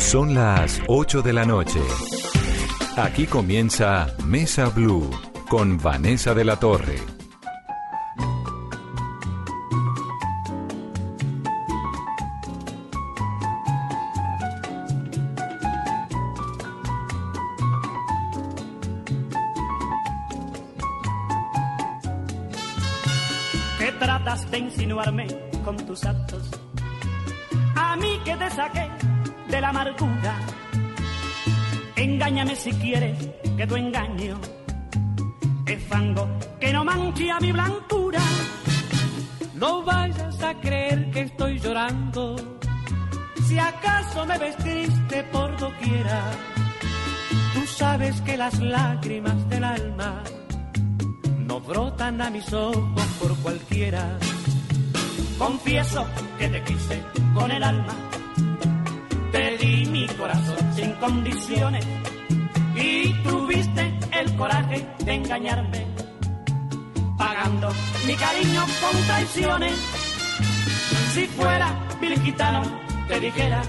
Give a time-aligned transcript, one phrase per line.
[0.00, 1.78] Son las 8 de la noche.
[2.96, 5.08] Aquí comienza Mesa Blue
[5.48, 6.96] con Vanessa de la Torre.
[23.78, 25.28] que tratas de insinuarme
[25.64, 26.50] con tus actos.
[27.76, 28.89] A mí que te saqué
[29.60, 30.34] la amargura.
[31.96, 33.18] Engáñame si quieres
[33.56, 34.38] que tu engaño
[35.66, 36.28] es fango
[36.58, 38.20] que no manche a mi blancura.
[39.54, 42.36] No vayas a creer que estoy llorando.
[43.46, 46.22] Si acaso me ves triste por doquiera,
[47.54, 50.22] Tú sabes que las lágrimas del alma
[51.38, 54.18] no brotan a mis ojos por cualquiera.
[55.36, 56.06] confieso
[56.38, 57.02] que te quise
[57.34, 58.09] con el alma.
[60.16, 61.86] Corazón sin condiciones
[62.76, 65.86] y tuviste el coraje de engañarme,
[67.16, 67.70] pagando
[68.06, 69.72] mi cariño con traiciones.
[71.14, 72.62] Si fuera vil gitano,
[73.08, 73.62] te dijera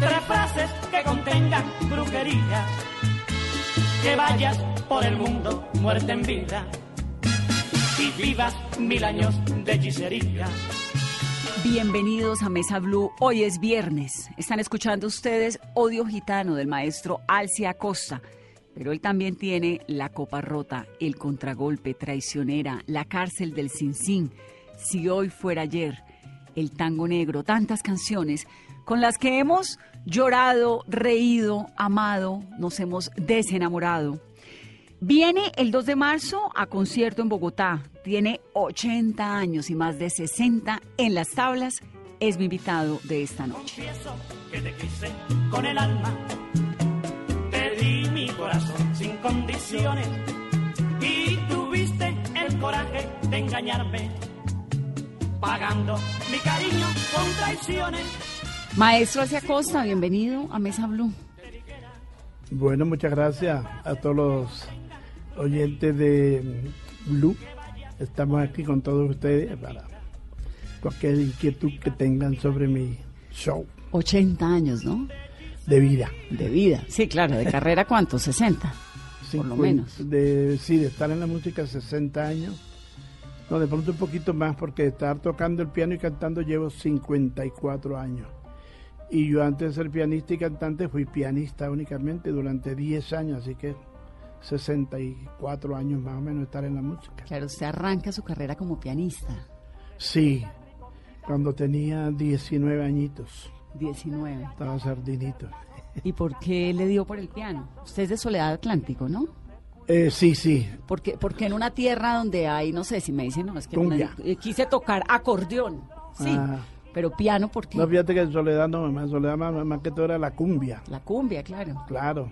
[0.00, 2.64] tres frases que contengan brujería.
[4.02, 6.64] Que vayas por el mundo, muerte en vida,
[7.98, 10.46] y vivas mil años de hechicería.
[11.64, 13.10] Bienvenidos a Mesa Blue.
[13.18, 14.30] Hoy es viernes.
[14.36, 18.22] Están escuchando ustedes Odio Gitano del maestro Alcia Acosta.
[18.74, 25.08] Pero él también tiene La Copa Rota, El Contragolpe, Traicionera, La Cárcel del Sin, Si
[25.08, 25.98] Hoy Fuera Ayer,
[26.54, 28.46] El Tango Negro, tantas canciones
[28.84, 34.27] con las que hemos llorado, reído, amado, nos hemos desenamorado.
[35.00, 37.84] Viene el 2 de marzo a concierto en Bogotá.
[38.02, 41.82] Tiene 80 años y más de 60 en las tablas.
[42.18, 43.76] Es mi invitado de esta noche.
[43.76, 44.16] Confieso
[44.50, 45.08] que te quise
[45.52, 46.12] con el alma.
[47.52, 50.08] Te di mi corazón sin condiciones.
[51.00, 54.10] Y tuviste el coraje de engañarme.
[55.40, 55.96] Pagando
[56.32, 58.02] mi cariño con traiciones.
[58.76, 61.12] Maestro Alcia Costa, bienvenido a Mesa Blue.
[62.50, 64.68] Bueno, muchas gracias a todos los
[65.38, 66.70] oyentes de
[67.06, 67.36] Blue.
[67.98, 69.84] Estamos aquí con todos ustedes para
[70.80, 72.96] cualquier inquietud que tengan sobre mi
[73.32, 75.08] show 80 años, ¿no?
[75.68, 76.10] de vida.
[76.30, 76.82] De vida.
[76.88, 78.72] Sí, claro, de carrera cuánto, 60.
[79.36, 80.08] Por lo menos.
[80.08, 82.64] De, sí, de estar en la música 60 años.
[83.50, 86.70] No, de pronto un poquito más porque de estar tocando el piano y cantando llevo
[86.70, 88.26] 54 años.
[89.10, 93.54] Y yo antes de ser pianista y cantante fui pianista únicamente durante 10 años, así
[93.54, 93.74] que
[94.40, 97.24] 64 años más o menos estar en la música.
[97.26, 99.34] Claro, usted arranca su carrera como pianista.
[99.96, 100.44] Sí,
[101.26, 104.44] cuando tenía 19 añitos, 19.
[104.44, 105.48] estaba sardinito.
[106.04, 107.68] ¿Y por qué le dio por el piano?
[107.84, 109.26] Usted es de Soledad Atlántico, ¿no?
[109.88, 113.46] Eh, sí, sí, Porque, porque en una tierra donde hay, no sé si me dicen,
[113.46, 114.10] no, es que Cumbia.
[114.22, 115.80] eh, quise tocar acordeón.
[116.12, 116.58] Sí, Ah.
[116.92, 117.78] pero piano, ¿por qué?
[117.78, 120.82] no fíjate que en Soledad no, más Soledad más, más que todo era la cumbia.
[120.88, 121.84] La cumbia, claro.
[121.88, 122.30] Claro.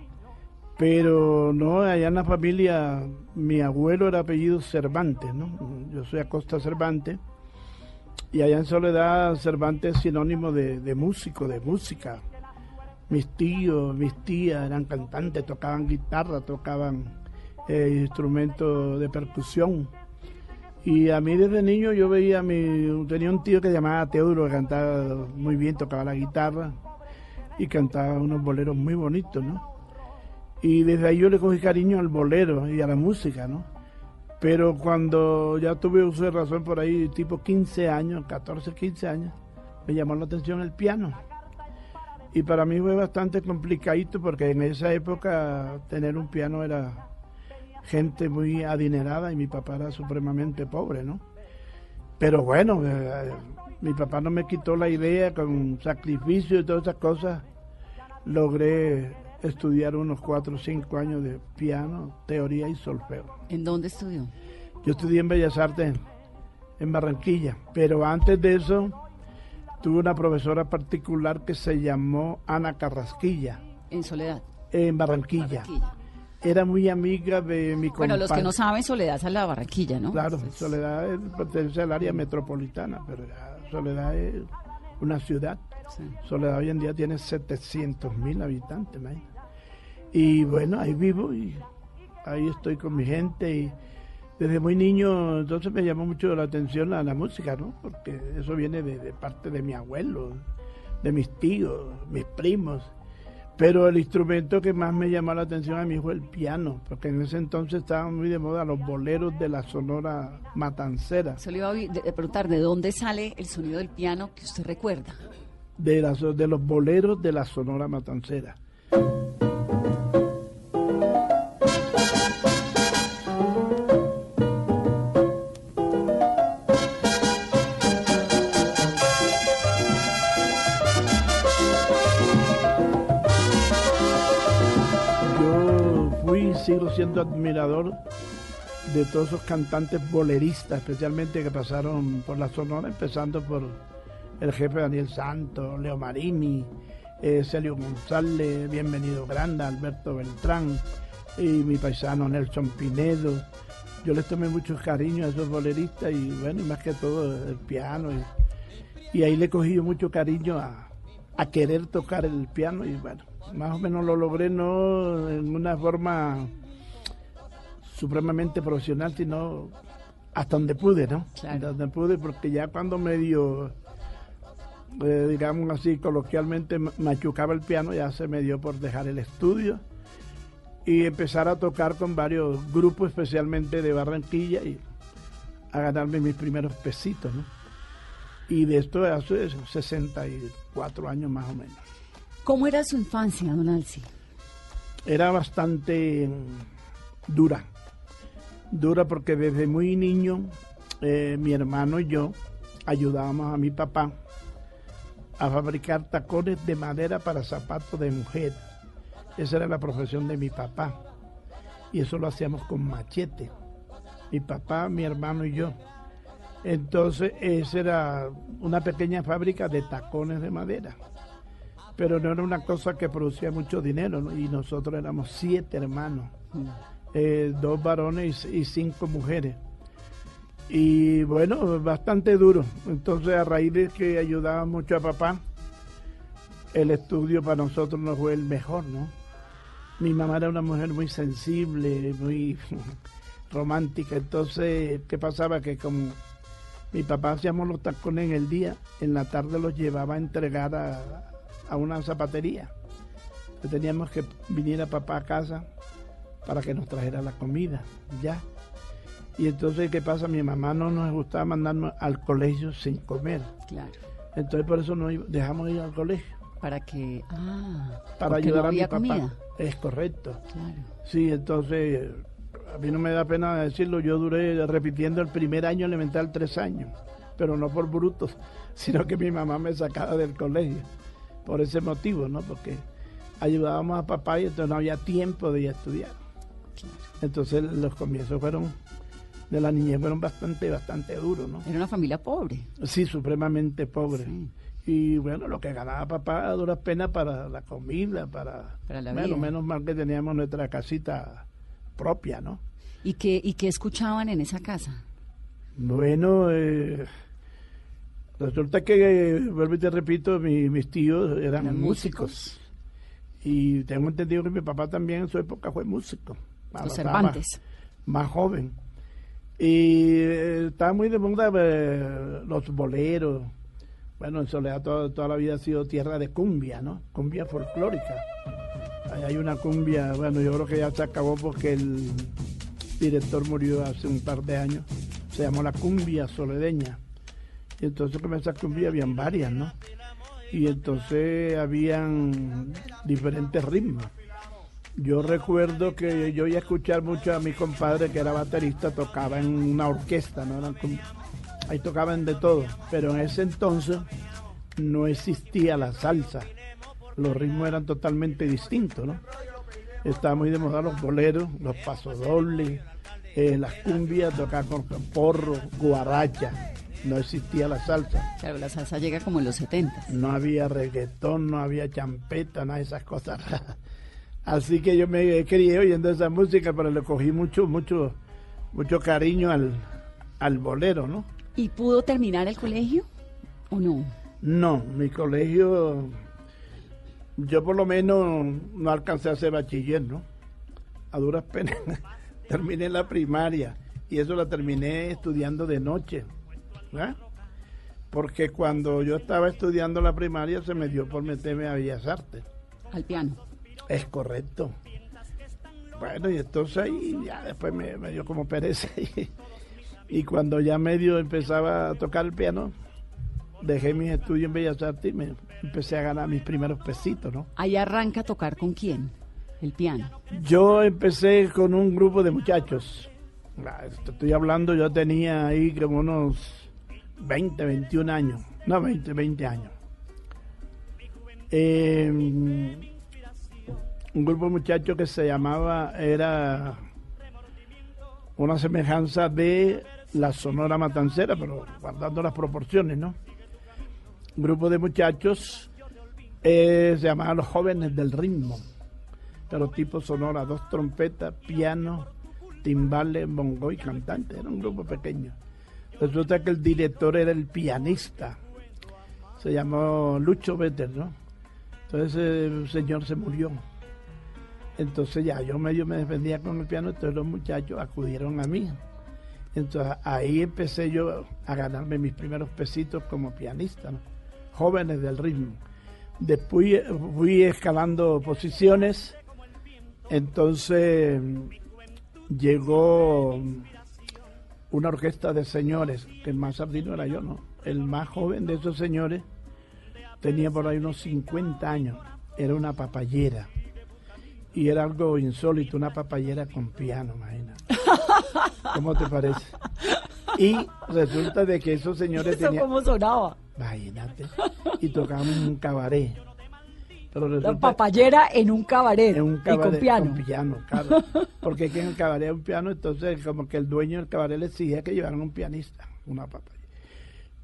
[0.77, 3.01] Pero no, allá en la familia,
[3.33, 5.49] mi abuelo era apellido Cervantes, ¿no?
[5.91, 7.17] Yo soy Acosta Cervantes.
[8.31, 12.19] Y allá en Soledad, Cervantes es sinónimo de, de músico, de música.
[13.09, 17.05] Mis tíos, mis tías eran cantantes, tocaban guitarra, tocaban
[17.67, 19.89] eh, instrumentos de percusión.
[20.83, 23.05] Y a mí desde niño yo veía a mi.
[23.07, 26.71] Tenía un tío que se llamaba Teodoro, que cantaba muy bien, tocaba la guitarra
[27.57, 29.76] y cantaba unos boleros muy bonitos, ¿no?
[30.61, 33.63] Y desde ahí yo le cogí cariño al bolero y a la música, ¿no?
[34.39, 39.33] Pero cuando ya tuve uso de razón por ahí, tipo 15 años, 14, 15 años,
[39.87, 41.11] me llamó la atención el piano.
[42.33, 47.07] Y para mí fue bastante complicadito porque en esa época tener un piano era
[47.83, 51.19] gente muy adinerada y mi papá era supremamente pobre, ¿no?
[52.19, 53.31] Pero bueno, eh,
[53.81, 57.43] mi papá no me quitó la idea con sacrificio y todas esas cosas.
[58.25, 63.25] Logré estudiar unos cuatro o cinco años de piano, teoría y solfeo.
[63.49, 64.27] ¿En dónde estudió?
[64.85, 65.95] Yo estudié en Bellas Artes
[66.79, 68.89] en Barranquilla, pero antes de eso
[69.81, 74.41] tuve una profesora particular que se llamó Ana Carrasquilla En Soledad.
[74.71, 75.47] en Barranquilla.
[75.61, 75.93] Barranquilla.
[76.43, 79.99] Era muy amiga de mi Bueno, los que no saben, Soledad es a la Barranquilla,
[79.99, 80.11] ¿no?
[80.11, 83.23] Claro, Entonces, Soledad pertenece al área metropolitana, pero
[83.71, 84.43] Soledad es
[85.01, 85.59] una ciudad.
[85.95, 86.03] sí.
[86.23, 89.23] Soledad hoy en día tiene 700 mil habitantes, imagina.
[90.11, 91.55] Y bueno, ahí vivo y
[92.25, 93.71] ahí estoy con mi gente y
[94.39, 97.73] desde muy niño entonces me llamó mucho la atención la, la música, ¿no?
[97.81, 100.33] Porque eso viene de, de parte de mi abuelo.
[101.03, 102.91] de mis tíos, mis primos.
[103.57, 107.07] Pero el instrumento que más me llamó la atención a mí fue el piano, porque
[107.07, 111.39] en ese entonces estaban muy de moda los boleros de la Sonora Matancera.
[111.39, 115.15] Se le iba a preguntar, ¿de dónde sale el sonido del piano que usted recuerda?
[115.77, 118.55] De, de los boleros de la Sonora Matancera.
[136.97, 137.93] Siendo admirador
[138.95, 143.61] de todos esos cantantes boleristas, especialmente que pasaron por la Sonora, empezando por
[144.41, 146.65] el jefe Daniel Santos, Leo Marini,
[147.21, 150.79] eh, Celio González, Bienvenido Granda, Alberto Beltrán
[151.37, 153.43] y mi paisano Nelson Pinedo.
[154.03, 157.57] Yo les tomé mucho cariño a esos boleristas y bueno, y más que todo el
[157.57, 158.09] piano.
[159.13, 160.89] Y, ahí le cogí mucho cariño a,
[161.37, 163.23] a querer tocar el piano y bueno,
[163.53, 166.47] más o menos lo logré no en una forma
[167.97, 169.69] supremamente profesional, sino
[170.33, 171.25] hasta donde pude, ¿no?
[171.33, 173.71] Hasta donde pude, porque ya cuando medio,
[175.03, 179.79] eh, digamos así, coloquialmente machucaba el piano, ya se me dio por dejar el estudio
[180.85, 184.77] y empezar a tocar con varios grupos, especialmente de Barranquilla, y
[185.71, 187.43] a ganarme mis primeros pesitos, ¿no?
[188.47, 191.75] Y de esto hace 64 años más o menos.
[192.43, 194.01] ¿Cómo era su infancia, don Alci?
[195.05, 196.29] Era bastante
[197.27, 197.65] dura.
[198.71, 200.49] Dura porque desde muy niño
[201.01, 202.31] eh, mi hermano y yo
[202.85, 204.11] ayudábamos a mi papá
[205.39, 208.53] a fabricar tacones de madera para zapatos de mujer.
[209.37, 210.99] Esa era la profesión de mi papá.
[211.91, 213.51] Y eso lo hacíamos con machete.
[214.31, 215.73] Mi papá, mi hermano y yo.
[216.63, 218.29] Entonces, esa era
[218.59, 220.95] una pequeña fábrica de tacones de madera
[221.97, 226.67] pero no era una cosa que producía mucho dinero, y nosotros éramos siete hermanos, mm.
[227.13, 229.55] Eh, dos varones y, cinco mujeres.
[230.69, 232.65] Y bueno, bastante duro.
[232.85, 235.39] Entonces, a raíz de que ayudaba mucho a papá,
[236.73, 239.07] el estudio para nosotros no fue el mejor, ¿no?
[239.99, 242.57] Mi mamá era una mujer muy sensible, muy
[243.51, 244.17] romántica.
[244.17, 245.61] Entonces, ¿qué pasaba?
[245.61, 246.11] Que como
[246.91, 250.75] mi papá hacíamos los tacones en el día, en la tarde los llevaba a entregar
[250.75, 251.31] a,
[251.69, 252.69] a una zapatería.
[253.69, 255.65] teníamos que venir a papá a casa
[256.47, 257.81] para que nos trajera la comida,
[258.23, 258.39] ya.
[259.37, 260.27] Y entonces, ¿qué pasa?
[260.27, 263.41] Mi mamá no nos gustaba mandarnos al colegio sin comer.
[263.67, 263.91] Claro.
[264.35, 266.37] Entonces, por eso no dejamos ir al colegio.
[266.61, 267.23] Para que.
[267.29, 269.35] Ah, para ayudar a mi papá.
[269.59, 270.41] Es correcto.
[270.51, 270.83] Claro.
[271.05, 272.09] Sí, entonces,
[272.73, 276.57] a mí no me da pena decirlo, yo duré repitiendo el primer año elemental tres
[276.57, 276.89] años,
[277.37, 278.37] pero no por brutos,
[278.73, 280.81] sino que mi mamá me sacaba del colegio
[281.45, 282.41] por ese motivo, ¿no?
[282.41, 282.75] Porque
[283.39, 286.26] ayudábamos a papá y entonces no había tiempo de ir a estudiar.
[287.21, 288.71] Entonces los comienzos fueron
[289.49, 291.61] de la niñez fueron bastante, bastante duros, ¿no?
[291.65, 292.59] Era una familia pobre.
[292.83, 294.25] Sí, supremamente pobre.
[294.85, 299.13] Y bueno, lo que ganaba papá a duras penas para la comida, para, para la
[299.13, 301.45] menos, menos mal que teníamos nuestra casita
[301.95, 302.59] propia, ¿no?
[303.03, 305.03] ¿Y qué, ¿Y qué escuchaban en esa casa?
[305.77, 307.05] Bueno, eh,
[308.39, 312.59] Resulta que, vuelvo y te repito, mis tíos eran, músicos?
[313.43, 316.37] Y tengo entendido que mi papá también en su época fue músico.
[316.73, 317.61] Los Cervantes.
[318.05, 318.73] Más, joven.
[319.59, 323.43] Y eh, estaba muy de moda eh, los boleros.
[324.19, 327.01] Bueno, en Soledad toda, la vida ha sido tierra de cumbia, ¿no?
[327.11, 328.15] Cumbia folclórica.
[329.11, 332.11] Ahí hay una cumbia, bueno, yo creo que ya se acabó porque el
[332.99, 334.83] director murió hace un par de años.
[335.31, 336.97] Se llamó la cumbia soledeña
[337.79, 339.71] y entonces con esa cumbia habían varias, ¿no?
[340.51, 342.73] Y entonces habían
[343.05, 344.05] diferentes ritmos.
[344.97, 349.39] Yo recuerdo que yo iba a escuchar mucho a mi compadre que era baterista, tocaba
[349.39, 350.75] en una orquesta, ¿no?
[351.69, 353.99] ahí tocaban de todo, pero en ese entonces
[354.77, 356.39] no existía la salsa.
[357.15, 359.19] Los ritmos eran totalmente distintos, ¿no?
[360.03, 362.81] Estaba muy de moda los boleros, los pasodobles,
[363.35, 366.73] eh, las cumbias, tocar con porro, guaracha
[367.03, 368.35] no existía la salsa.
[368.39, 370.07] Claro, la salsa llega como en los 70.
[370.09, 373.39] No había reggaetón, no había champeta, nada de esas cosas.
[374.47, 378.13] Así que yo me crié oyendo esa música, pero le cogí mucho, mucho,
[378.71, 379.73] mucho cariño al,
[380.39, 381.25] al bolero, ¿no?
[381.57, 383.03] ¿Y pudo terminar el colegio
[383.69, 384.05] o no?
[384.41, 386.09] No, mi colegio,
[387.35, 390.21] yo por lo menos no alcancé a ser bachiller, ¿no?
[391.11, 391.75] A duras penas.
[392.47, 393.75] terminé la primaria
[394.09, 396.23] y eso la terminé estudiando de noche
[398.11, 402.45] porque cuando yo estaba estudiando la primaria se me dio por meterme a Bellas Artes.
[402.93, 403.46] Al piano.
[403.89, 404.71] Es correcto.
[405.99, 408.87] Bueno, y entonces ahí ya después me, dio como pereza.
[410.09, 412.71] Y, cuando ya medio empezaba a tocar el piano,
[413.61, 417.45] dejé mis estudios en Bellas Artes y me empecé a ganar mis primeros pesitos, ¿no?
[417.57, 419.11] Ahí arranca a tocar con quién,
[419.61, 420.09] el piano.
[420.41, 423.09] Yo empecé con un grupo de muchachos.
[424.07, 426.71] Estoy hablando, yo tenía ahí como unos
[427.19, 428.41] 20, 21 años.
[428.65, 429.71] No, 20, 20 años.
[431.51, 432.96] Eh,
[434.17, 436.75] un grupo de muchachos que se llamaba, era
[438.35, 439.83] una semejanza de
[440.13, 443.13] la Sonora Matancera, pero guardando las proporciones, ¿no?
[444.35, 445.69] Un grupo de muchachos
[446.41, 448.57] eh, se llamaba Los Jóvenes del Ritmo,
[449.51, 452.07] pero tipo Sonora, dos trompetas, piano,
[452.63, 455.31] timbales, bongo y cantante, era un grupo pequeño.
[456.01, 458.35] Resulta que el director era el pianista,
[459.37, 461.13] se llamó Lucho Vetter, ¿no?
[461.85, 463.51] Entonces el señor se murió
[464.77, 468.71] entonces ya yo medio me defendía con el piano, entonces los muchachos acudieron a mí.
[469.55, 473.91] Entonces ahí empecé yo a ganarme mis primeros pesitos como pianista,
[474.53, 475.53] jóvenes del ritmo.
[476.19, 476.83] Después
[477.15, 479.15] fui escalando posiciones,
[480.09, 481.21] entonces
[482.29, 483.41] llegó
[484.69, 487.39] una orquesta de señores, que el más sardino era yo, ¿no?
[487.65, 489.23] El más joven de esos señores
[490.19, 491.97] tenía por ahí unos 50 años,
[492.37, 493.47] era una papayera
[494.57, 497.63] y era algo insólito, una papayera con piano, imagínate.
[498.73, 499.45] ¿Cómo te parece?
[500.39, 502.63] Y resulta de que esos señores tenían...
[502.63, 503.37] ¿Cómo sonaba?
[503.55, 504.25] Imagínate.
[504.81, 506.11] Y tocaban un cabaret.
[507.13, 509.15] Pero la papayera en un cabaret.
[509.15, 510.05] En un cabaret y con piano.
[510.15, 511.03] Con piano, claro.
[511.39, 514.07] Porque es que en el cabaret hay un piano, entonces como que el dueño del
[514.07, 516.65] cabaret le exigía que llevaran un pianista, una papayera.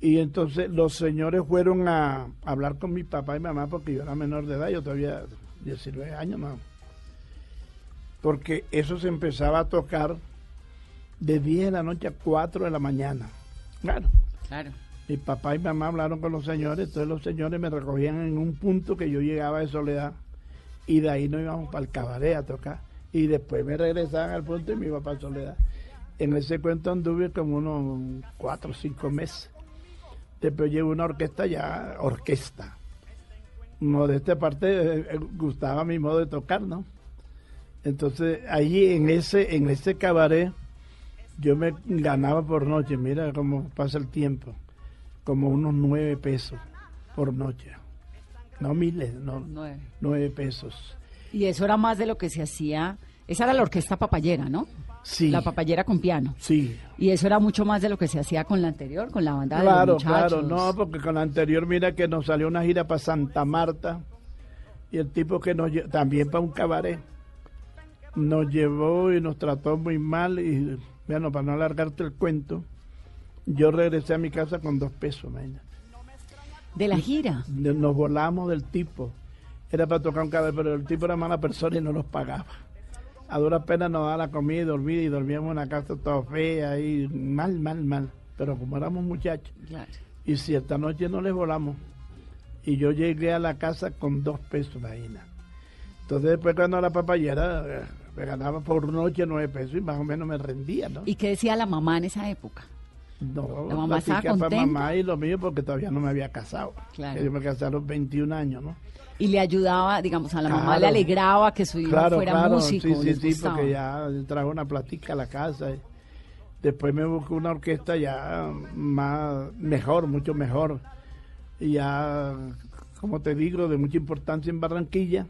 [0.01, 4.15] Y entonces los señores fueron a hablar con mi papá y mamá porque yo era
[4.15, 5.21] menor de edad, yo todavía
[5.63, 6.53] 19 años más
[8.23, 10.15] porque eso se empezaba a tocar
[11.19, 13.29] de 10 de la noche a 4 de la mañana.
[13.81, 14.07] Claro.
[14.47, 14.71] Claro.
[15.09, 18.55] Mi papá y mamá hablaron con los señores, entonces los señores me recogían en un
[18.55, 20.13] punto que yo llegaba de soledad
[20.87, 22.79] y de ahí nos íbamos para el cabaret a tocar
[23.11, 25.57] y después me regresaban al punto y me iba para soledad.
[26.17, 29.49] En ese cuento anduve como unos 4 o 5 meses.
[30.39, 32.77] Después llevo una orquesta ya, orquesta.
[33.81, 36.85] No, de esta parte eh, gustaba mi modo de tocar, ¿no?
[37.83, 40.51] Entonces, ahí en ese, en ese cabaret,
[41.39, 44.53] yo me ganaba por noche, mira cómo pasa el tiempo,
[45.23, 46.59] como unos nueve pesos
[47.15, 47.71] por noche.
[48.59, 49.43] No miles, no,
[49.99, 50.29] nueve.
[50.29, 50.95] pesos.
[51.33, 52.97] Y eso era más de lo que se hacía,
[53.27, 54.67] esa era la orquesta papayera, ¿no?
[55.01, 55.29] Sí.
[55.29, 56.33] La papayera con piano.
[56.37, 56.77] Sí.
[56.97, 59.33] Y eso era mucho más de lo que se hacía con la anterior, con la
[59.33, 62.63] banda claro, de los Claro, no, porque con la anterior, mira que nos salió una
[62.63, 63.99] gira para Santa Marta
[64.91, 66.99] y el tipo que nos también para un cabaret
[68.15, 72.63] nos llevó y nos trató muy mal y bueno, para no alargarte el cuento,
[73.45, 75.65] yo regresé a mi casa con dos pesos, imagínate.
[76.75, 77.43] ¿De la gira?
[77.49, 79.11] Nos volamos del tipo.
[79.71, 82.45] Era para tocar un caballo, pero el tipo era mala persona y no nos pagaba.
[83.27, 86.23] A duras penas nos daba la comida y dormía y dormíamos en una casa toda
[86.23, 88.11] fea y mal, mal, mal.
[88.37, 89.53] Pero como éramos muchachos.
[90.25, 91.75] Y cierta noche no les volamos.
[92.63, 95.25] Y yo llegué a la casa con dos pesos, imagínate.
[96.03, 100.27] Entonces después cuando la papayera me ganaba por noche nueve pesos y más o menos
[100.27, 101.01] me rendía, ¿no?
[101.05, 102.63] ¿Y qué decía la mamá en esa época?
[103.19, 104.55] No, la mamá estaba contenta.
[104.65, 106.73] mamá y lo mío porque todavía no me había casado.
[106.93, 107.21] Claro.
[107.21, 108.75] Yo me casé a los 21 años, ¿no?
[109.19, 112.55] Y le ayudaba, digamos, a la mamá le alegraba que su hijo fuera claro.
[112.55, 112.87] músico.
[113.01, 115.69] Sí, sí, sí, porque ya trajo una platica a la casa.
[116.61, 120.79] después me buscó una orquesta ya más, mejor, mucho mejor.
[121.59, 122.35] Y ya,
[122.99, 125.27] como te digo, de mucha importancia en Barranquilla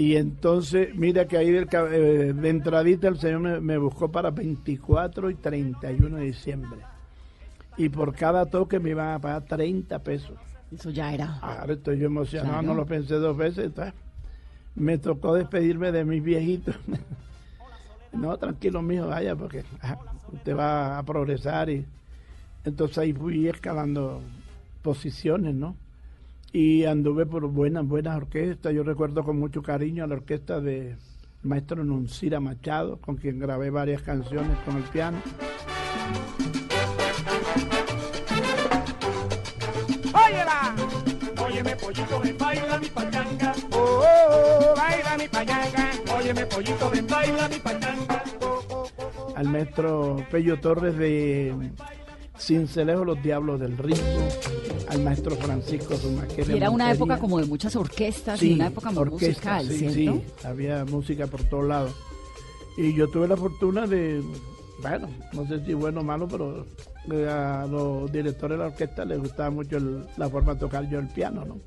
[0.00, 5.34] y entonces, mira que ahí eh, de entradita el Señor me, buscó para 24 y
[5.34, 6.80] 31 de diciembre.
[7.76, 10.38] Y por cada toque me iban a pagar 30 pesos.
[10.74, 11.38] Eso ya era.
[11.42, 13.72] Ahora estoy yo emocionado, no lo pensé dos veces.
[14.74, 16.76] me tocó despedirme de mis viejitos.
[18.14, 19.64] no, tranquilo, mijo, vaya, porque
[20.32, 21.68] usted va a progresar.
[21.68, 21.84] y
[22.64, 24.22] Entonces ahí fui escalando
[24.80, 25.76] posiciones, ¿no?
[26.52, 28.72] Y anduve por buenas, buenas orquestas.
[28.72, 30.96] Yo recuerdo con mucho cariño a la orquesta de
[31.42, 35.18] maestro Nuncira Machado, con quien grabé varias canciones con el piano.
[40.12, 40.74] ¡Óyela!
[41.42, 43.54] Óyeme, pollito, ven, baila mi pachanga.
[43.72, 45.90] Oh, oh, oh, baila mi pachanga.
[46.16, 48.24] Óyeme, pollito, ven, baila mi pachanga.
[49.36, 51.54] Al maestro Pello Torres de
[52.40, 54.28] Cincelejo Los Diablos del Ritmo,
[54.88, 55.94] al maestro Francisco
[56.48, 60.22] Y era una época como de muchas orquestas y una época muy musical, sí, Sí,
[60.44, 61.94] había música por todos lados.
[62.76, 64.22] Y yo tuve la fortuna de,
[64.80, 66.64] bueno, no sé si bueno o malo, pero
[67.28, 69.78] a los directores de la orquesta les gustaba mucho
[70.16, 71.60] la forma de tocar yo el piano, ¿no?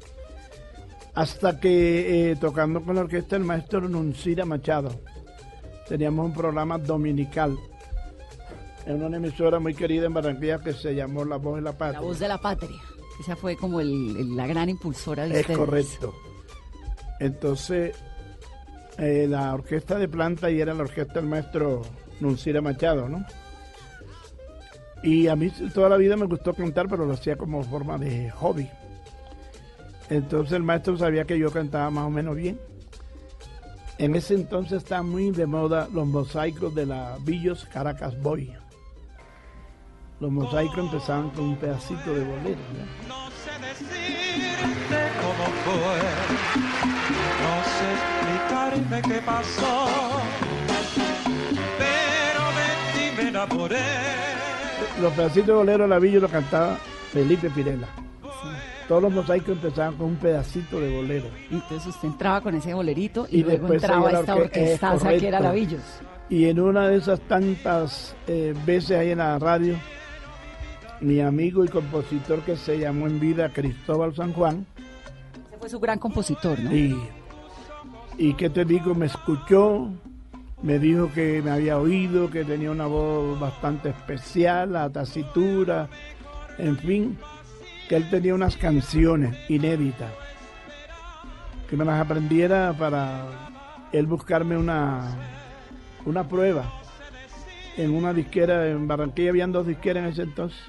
[1.14, 4.90] Hasta que eh, tocando con la orquesta el maestro Nuncira Machado,
[5.88, 7.56] teníamos un programa dominical
[8.86, 12.00] en una emisora muy querida en Barranquilla que se llamó La Voz de la Patria.
[12.00, 12.80] La Voz de la Patria.
[13.20, 16.14] Esa fue como la gran impulsora de Es correcto.
[17.20, 17.96] Entonces,
[18.98, 21.84] eh, la orquesta de planta y era la orquesta del maestro
[22.20, 23.26] Nuncira Machado, ¿no?
[25.04, 28.30] Y a mí toda la vida me gustó cantar, pero lo hacía como forma de
[28.32, 28.70] hobby.
[30.10, 32.60] Entonces el maestro sabía que yo cantaba más o menos bien.
[33.98, 38.54] En ese entonces estaban muy de moda los mosaicos de la Villos Caracas Boy.
[40.24, 42.58] Los mosaicos empezaban con un pedacito de bolero.
[43.10, 43.30] ¿no?
[43.32, 46.00] sé decirte cómo fue,
[47.44, 49.88] no sé explicarme qué pasó,
[51.78, 53.80] pero de ti me enamoré
[55.02, 56.78] los pedacitos de bolero de la villa lo cantaba
[57.12, 57.90] Felipe Pirela.
[58.88, 61.26] Todos los mosaicos empezaban con un pedacito de bolero.
[61.52, 65.82] Entonces usted entraba con ese bolerito y, luego entraba esta orquesta que era Lavillos.
[66.30, 69.76] Y en una de esas tantas eh, veces ahí en la radio,
[71.04, 74.66] mi amigo y compositor que se llamó en vida Cristóbal San Juan.
[75.48, 76.74] Ese fue su gran compositor, ¿no?
[76.74, 76.98] Y,
[78.18, 79.90] y qué te digo, me escuchó,
[80.62, 85.90] me dijo que me había oído, que tenía una voz bastante especial, la tacitura,
[86.58, 87.18] en fin,
[87.90, 90.12] que él tenía unas canciones inéditas,
[91.70, 93.26] que me las aprendiera para
[93.92, 95.18] él buscarme una,
[96.06, 96.64] una prueba.
[97.76, 100.60] En una disquera, en Barranquilla habían dos disqueras en ese entonces.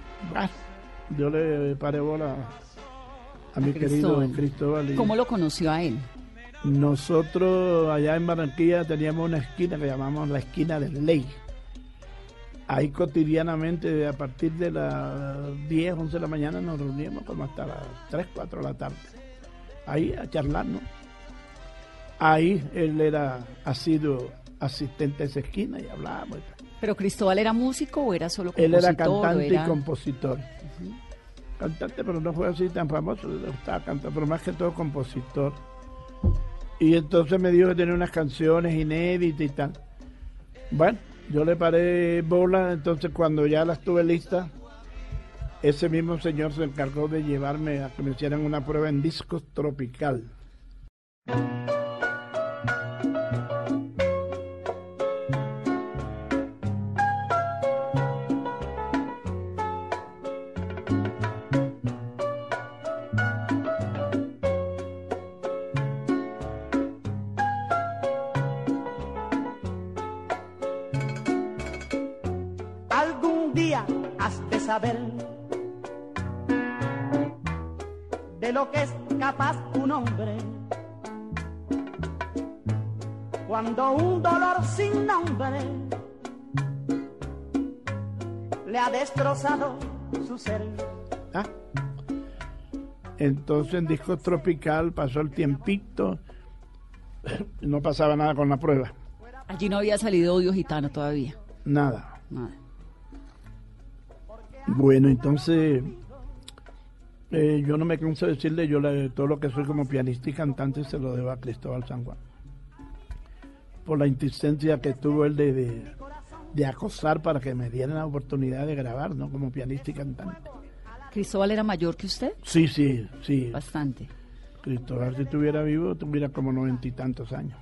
[1.17, 2.37] Yo le paré bola
[3.55, 4.95] a mi querido Cristóbal.
[4.95, 5.99] ¿Cómo lo conoció a él?
[6.65, 11.27] Nosotros allá en Barranquilla teníamos una esquina que llamamos la esquina del ley.
[12.67, 17.67] Ahí cotidianamente, a partir de las 10, 11 de la mañana, nos reuníamos como hasta
[17.67, 18.97] las 3, 4 de la tarde.
[19.87, 20.81] Ahí a charlar, ¿no?
[22.19, 26.39] Ahí él era, ha sido asistente de esa esquina y hablábamos.
[26.85, 28.79] ¿Pero Cristóbal era músico o era solo compositor?
[28.79, 30.39] Él era cantante y compositor.
[31.59, 35.55] Cantante, pero no fue así tan famoso, estaba cantando, pero más que todo compositor
[36.79, 39.73] y entonces me dijo que tenía unas canciones inéditas y tal.
[40.71, 40.99] Bueno,
[41.31, 44.51] yo le paré bola, entonces cuando ya las tuve listas,
[45.63, 49.43] ese mismo señor se encargó de llevarme a que me hicieran una prueba en discos
[49.55, 50.23] tropical.
[83.55, 85.61] Cuando un dolor sin nombre
[88.67, 89.79] le ha destrozado
[90.27, 90.67] su ser.
[91.33, 91.45] Ah.
[93.17, 96.19] Entonces en disco tropical pasó el tiempito,
[97.61, 98.93] no pasaba nada con la prueba.
[99.47, 101.37] Allí no había salido odio gitano todavía.
[101.65, 102.21] Nada.
[102.31, 102.57] Nada.
[104.67, 105.81] Bueno, entonces
[107.31, 108.81] eh, yo no me canso de decirle, yo
[109.13, 112.34] todo lo que soy como pianista y cantante se lo debo a Cristóbal San Juan.
[113.85, 115.53] Por la insistencia que tuvo él de,
[116.55, 119.31] de, acosar para que me dieran la oportunidad de grabar, ¿no?
[119.31, 120.51] Como pianista y cantante.
[121.13, 122.33] ¿Cristóbal era mayor que usted?
[122.43, 123.51] Sí, sí, sí.
[123.51, 124.09] Bastante.
[124.63, 127.59] Cristóbal, si estuviera vivo, tuviera como noventa y tantos años.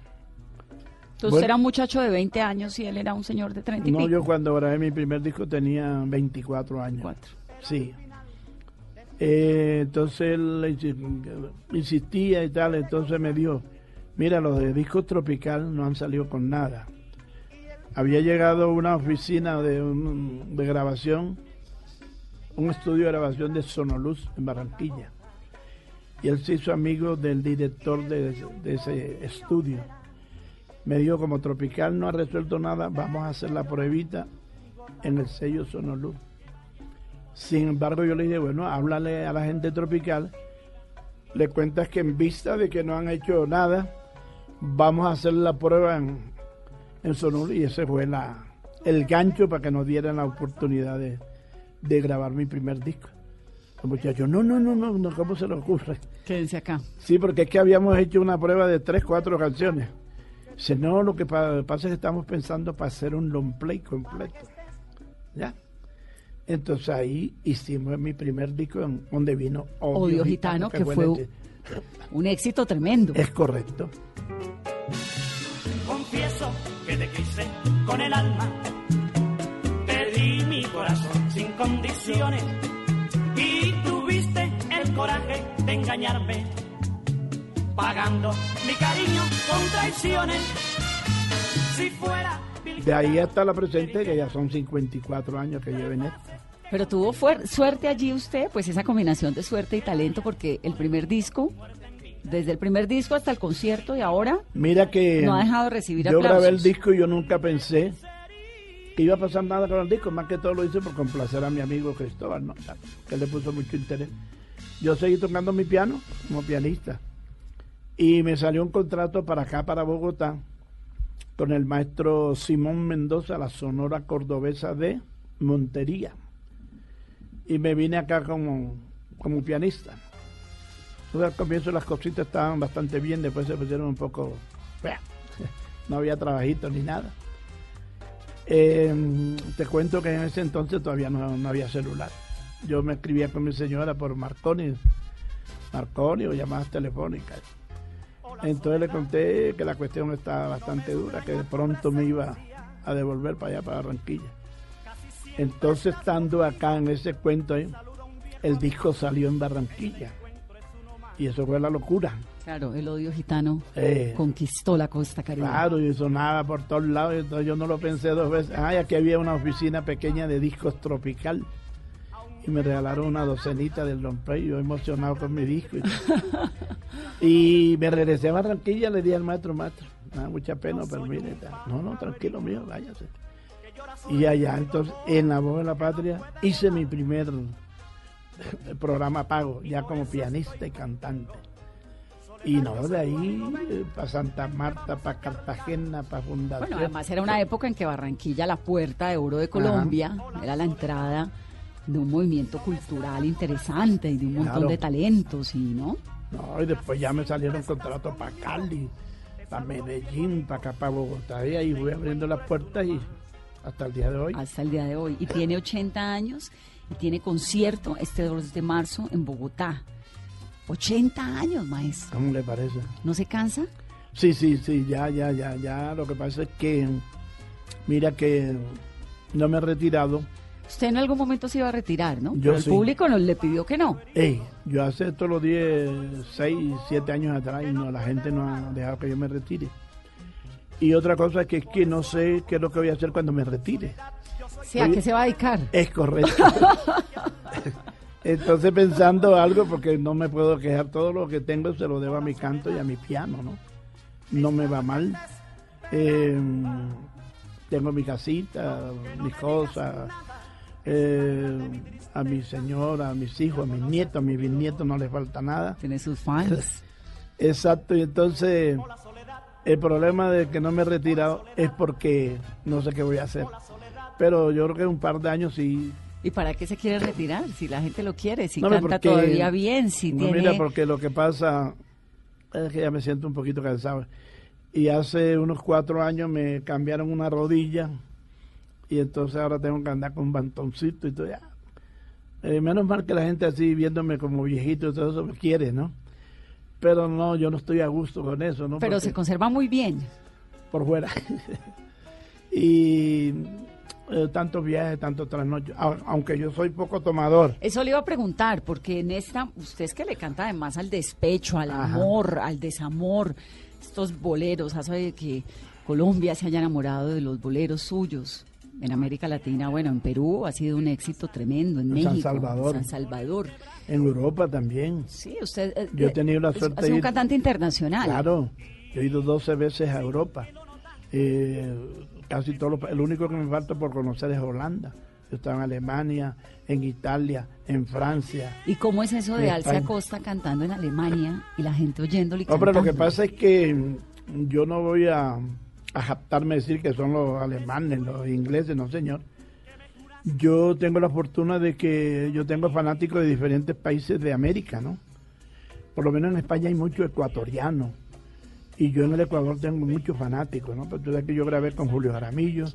[1.14, 3.92] Entonces era un muchacho de 20 años y él era un señor de 30 y
[3.92, 7.14] No, yo cuando grabé mi primer disco tenía 24 años.
[7.60, 7.92] Sí.
[9.20, 10.76] Eh, entonces él
[11.72, 13.62] insistía y tal, entonces me dijo,
[14.16, 16.86] mira, los de disco tropical no han salido con nada.
[17.94, 21.38] Había llegado una oficina de, de grabación,
[22.56, 25.10] un estudio de grabación de Sonoluz en Barranquilla.
[26.22, 29.82] Y él se hizo amigo del director de ese estudio
[30.84, 34.26] me dijo, como Tropical no ha resuelto nada, vamos a hacer la pruebita
[35.02, 36.16] en el sello Sonoluz.
[37.34, 40.32] Sin embargo, yo le dije, bueno, háblale a la gente Tropical,
[41.34, 43.94] le cuentas que en vista de que no han hecho nada,
[44.62, 46.18] vamos a hacer la prueba en,
[47.02, 48.44] en Sonoluz y ese fue la,
[48.84, 51.18] el gancho para que nos dieran la oportunidad de,
[51.82, 53.08] de grabar mi primer disco.
[53.82, 55.98] El muchacho, no, no, no, no, no, ¿cómo se le ocurre?
[56.24, 56.80] Quédense acá.
[56.98, 59.88] Sí, porque es que habíamos hecho una prueba de tres, cuatro canciones.
[60.56, 64.46] Dice, no, lo que pasa es que estamos pensando para hacer un long play completo.
[65.34, 65.52] ¿Ya?
[66.46, 71.08] Entonces ahí hicimos mi primer disco donde vino Odio, Gitano, que, fue
[72.12, 73.12] un éxito tremendo.
[73.16, 73.88] Es correcto.
[75.86, 76.50] Confieso
[76.86, 77.46] que te quise
[77.86, 78.48] con el alma,
[79.86, 82.44] te di mi corazón sin condiciones
[83.36, 86.46] y tuviste el coraje de engañarme,
[87.74, 88.32] pagando
[88.66, 90.40] mi cariño con traiciones.
[91.76, 92.40] Si fuera
[92.84, 96.18] de ahí hasta la presente, que ya son 54 años que lleven esto.
[96.70, 97.12] Pero tuvo
[97.44, 101.52] suerte allí usted, pues esa combinación de suerte y talento, porque el primer disco,
[102.22, 105.70] desde el primer disco hasta el concierto y ahora, mira que no ha dejado de
[105.70, 107.92] recibir yo grabé el disco y yo nunca pensé
[108.96, 111.42] que iba a pasar nada con el disco, más que todo lo hice por complacer
[111.44, 112.54] a mi amigo Cristóbal, ¿no?
[113.08, 114.08] que le puso mucho interés.
[114.80, 117.00] Yo seguí tocando mi piano como pianista
[117.96, 120.36] y me salió un contrato para acá, para Bogotá,
[121.36, 125.00] con el maestro Simón Mendoza, la Sonora Cordobesa de
[125.40, 126.12] Montería.
[127.46, 128.76] Y me vine acá como,
[129.18, 129.94] como pianista.
[131.14, 134.36] Al comienzo las cositas estaban bastante bien, después se pusieron un poco...
[135.88, 137.12] No había trabajito ni nada.
[138.46, 142.08] Em, te cuento que en ese entonces todavía no, no, había celular.
[142.66, 144.74] Yo me escribía con mi señora por Marconi,
[145.72, 147.40] Marconi o llamadas telefónicas.
[148.42, 152.36] Entonces le conté que la cuestión estaba bastante dura, que de pronto me iba
[152.84, 154.30] a devolver para allá, para Barranquilla.
[155.38, 160.12] Entonces, estando acá en ese cuento, el disco salió en Barranquilla.
[161.18, 162.16] Y eso fue la locura.
[162.44, 164.14] Claro, el odio gitano eh.
[164.16, 165.46] conquistó la costa caribe.
[165.46, 167.14] Claro, y sonaba por todos lados.
[167.14, 168.56] Entonces yo no lo pensé dos veces.
[168.58, 171.44] Ay, aquí había una oficina pequeña de discos tropical
[172.46, 175.76] y me regalaron una docenita del Play, yo emocionado con mi disco.
[177.20, 181.36] Y, me regresé a Barranquilla, le di al maestro, maestro, da mucha pena, pero mire,
[181.66, 183.06] no, no, tranquilo mío, váyase.
[184.10, 187.30] Y allá, entonces, en La Voz de la Patria, hice mi primer
[188.78, 191.32] programa pago, ya como pianista y cantante.
[192.44, 193.40] Y no, de ahí
[193.70, 196.70] eh, para Santa Marta, para Cartagena, para Fundación.
[196.70, 200.56] Bueno, además era una época en que Barranquilla, la puerta de oro de Colombia, era
[200.56, 201.30] la entrada
[201.86, 205.96] de un movimiento cultural interesante y de un montón de talentos, y ¿no?
[206.32, 208.88] No, y después ya me salieron contratos para Cali,
[209.48, 213.00] para Medellín, para acá, para Bogotá, y ahí voy abriendo las puertas y
[213.64, 214.34] hasta el día de hoy.
[214.36, 215.16] Hasta el día de hoy.
[215.20, 216.50] Y tiene 80 años
[216.90, 219.82] y tiene concierto este 2 de marzo en Bogotá.
[220.68, 222.18] 80 años, maestro.
[222.18, 222.78] ¿Cómo le parece?
[223.04, 223.66] ¿No se cansa?
[224.14, 225.94] Sí, sí, sí, ya, ya, ya, ya.
[225.94, 226.88] Lo que pasa es que,
[227.86, 228.56] mira que
[229.34, 230.22] no me he retirado
[230.72, 232.34] Usted en algún momento se iba a retirar, ¿no?
[232.36, 233.98] Yo el público nos le pidió que no.
[234.64, 236.56] yo hace todos los 10, 6,
[236.88, 239.68] 7 años atrás y no, la gente no ha dejado que yo me retire.
[240.80, 243.12] Y otra cosa que es que no sé qué es lo que voy a hacer
[243.12, 243.94] cuando me retire.
[244.64, 245.60] Sí, ¿a qué se va a dedicar?
[245.72, 246.44] Es correcto.
[248.24, 252.16] Entonces pensando algo, porque no me puedo quejar, todo lo que tengo se lo debo
[252.16, 253.58] a mi canto y a mi piano, ¿no?
[254.30, 255.16] No me va mal.
[255.90, 256.40] Eh,
[257.68, 260.08] tengo mi casita, mis cosas,
[260.84, 261.82] eh,
[262.14, 265.42] a mi señora, a mis hijos, a mis nietos, a mis bisnietos no les falta
[265.42, 265.74] nada.
[265.80, 266.84] Tiene sus fans.
[267.38, 268.78] Exacto, y entonces
[269.64, 273.24] el problema de que no me he retirado es porque no sé qué voy a
[273.24, 273.46] hacer.
[274.22, 275.90] Pero yo creo que un par de años sí.
[276.22, 277.48] ¿Y para qué se quiere retirar?
[277.48, 281.10] Si la gente lo quiere, si canta todavía bien, si no, Mira, porque lo que
[281.10, 281.74] pasa
[282.54, 284.06] es que ya me siento un poquito cansado.
[284.72, 287.90] Y hace unos cuatro años me cambiaron una rodilla
[288.88, 291.26] y entonces ahora tengo que andar con un bantoncito y todo.
[291.26, 291.40] Ya.
[292.44, 295.72] Eh, menos mal que la gente así viéndome como viejito y todo eso me quiere,
[295.72, 295.90] ¿no?
[296.78, 298.78] Pero no, yo no estoy a gusto con eso, ¿no?
[298.78, 299.98] Pero se conserva muy bien.
[300.70, 301.08] Por fuera.
[302.52, 303.34] y
[304.10, 307.56] eh, tantos viajes, tantos trasnochos, aunque yo soy poco tomador.
[307.60, 310.90] Eso le iba a preguntar, porque en esta, usted es que le canta además al
[310.90, 313.34] despecho, al amor, al desamor,
[313.80, 315.44] estos boleros, hace que
[315.86, 318.46] Colombia se haya enamorado de los boleros suyos
[318.80, 322.74] en América Latina, bueno, en Perú ha sido un éxito tremendo, en, México, San Salvador.
[322.74, 323.48] San Salvador.
[323.86, 325.04] En Europa también.
[325.06, 325.72] Sí, usted.
[325.76, 326.84] Eh, yo he tenido la suerte.
[326.84, 328.06] Es, un cantante internacional.
[328.06, 328.50] Claro,
[328.94, 330.48] yo he ido 12 veces a Europa.
[331.12, 331.72] Eh,
[332.28, 334.94] casi todo el único que me falta por conocer es Holanda.
[335.30, 336.36] Yo estaba en Alemania,
[336.68, 338.62] en Italia, en Francia.
[338.66, 342.46] ¿Y cómo es eso de Alce Acosta cantando en Alemania y la gente oyéndole y
[342.46, 343.96] lo que pasa es que
[344.48, 345.38] yo no voy a
[345.94, 349.20] a japtarme decir que son los alemanes, los ingleses, no señor.
[350.24, 354.96] Yo tengo la fortuna de que yo tengo fanáticos de diferentes países de América, ¿no?
[355.94, 357.90] Por lo menos en España hay muchos ecuatorianos.
[358.76, 360.88] Y yo en el Ecuador tengo muchos fanáticos, ¿no?
[360.88, 362.66] Pero tú que yo grabé con Julio Jaramillo.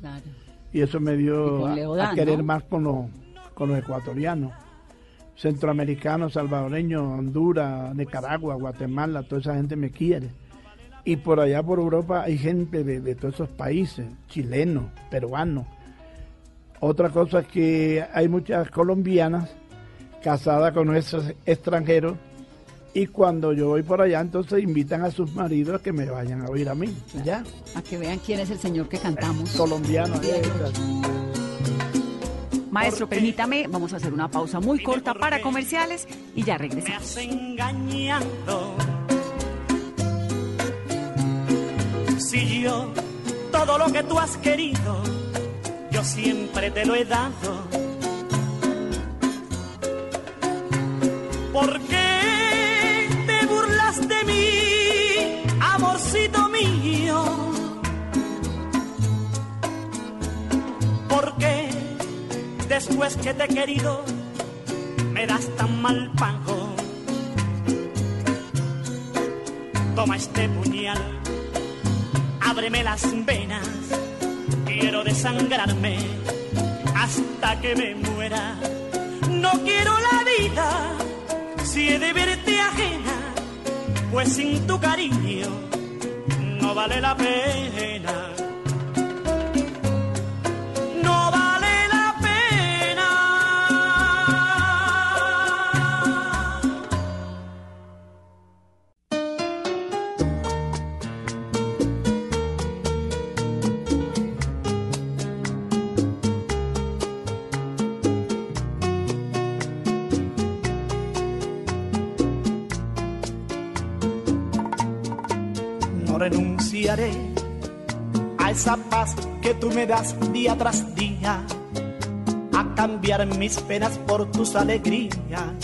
[0.72, 3.06] Y eso me dio a, querer más con los,
[3.54, 4.52] con los ecuatorianos.
[5.36, 10.30] Centroamericanos, salvadoreños, Honduras, Nicaragua, Guatemala, toda esa gente me quiere.
[11.04, 15.66] Y por allá por Europa hay gente de, de todos esos países, chilenos, peruanos
[16.80, 19.50] otra cosa es que hay muchas colombianas
[20.22, 22.16] casadas con nuestros extranjeros
[22.98, 26.42] y cuando yo voy por allá entonces invitan a sus maridos a que me vayan
[26.42, 26.92] a oír a mí.
[27.24, 27.44] ¿Ya?
[27.74, 29.50] A que vean quién es el señor que cantamos.
[29.50, 30.14] Colombiano.
[32.70, 37.16] Maestro, permítame, vamos a hacer una pausa muy corta para comerciales y ya regresamos.
[37.16, 38.76] engañando.
[42.18, 42.92] Si yo
[43.52, 45.02] todo lo que tú has querido
[45.90, 47.64] yo siempre te lo he dado.
[51.52, 51.80] ¿Por
[63.16, 64.04] que te he querido
[65.12, 66.76] me das tan mal pago?
[69.94, 71.02] Toma este puñal,
[72.40, 73.78] ábreme las venas
[74.78, 75.98] quiero desangrarme
[76.94, 78.54] hasta que me muera.
[79.30, 80.68] No quiero la vida
[81.64, 83.16] si he de verte ajena,
[84.12, 85.48] pues sin tu cariño
[86.60, 88.07] no vale la pena.
[119.48, 121.42] Que tú me das día tras día,
[122.52, 125.54] a cambiar mis penas por tus alegrías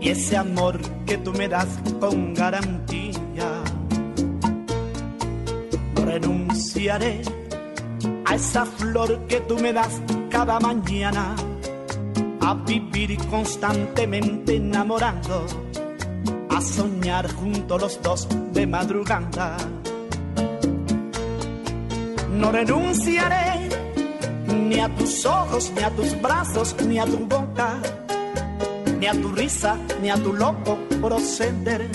[0.00, 1.68] y ese amor que tú me das
[2.00, 3.62] con garantía.
[5.96, 7.20] Renunciaré
[8.24, 11.36] a esa flor que tú me das cada mañana,
[12.40, 15.44] a vivir constantemente enamorando,
[16.48, 19.58] a soñar juntos los dos de madrugada
[22.38, 23.68] no renunciaré
[24.46, 27.80] ni a tus ojos, ni a tus brazos, ni a tu boca,
[28.98, 31.88] ni a tu risa, ni a tu loco proceder,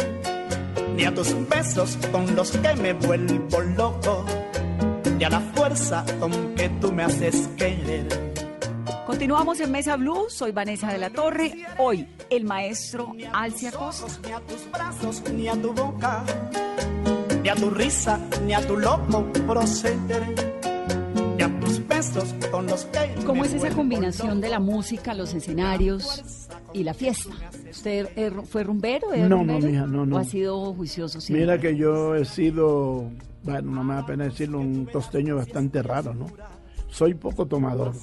[0.96, 4.26] ni a tus besos con los que me vuelvo loco,
[5.18, 8.34] ni a la fuerza con que tú me haces querer.
[9.06, 11.54] Continuamos en Mesa Blue, soy Vanessa de la Torre.
[11.78, 14.08] Hoy, el maestro Alcia Costa.
[14.26, 16.24] Ni a tus brazos, ni a tu boca
[17.44, 20.24] ni a tu risa, ni a tu loco proceder,
[21.36, 23.16] ni a tus besos con los que...
[23.26, 27.34] ¿Cómo es esa combinación de la música, los escenarios y la fiesta?
[27.70, 28.08] ¿Usted
[28.46, 29.08] fue rumbero?
[29.28, 30.16] no, no, mija, no, no.
[30.16, 31.46] ¿O ha sido juicioso siempre?
[31.46, 33.12] Mira que yo he sido,
[33.44, 36.28] bueno, no me da pena decirlo, un costeño bastante raro, ¿no?
[36.88, 37.94] Soy poco tomador.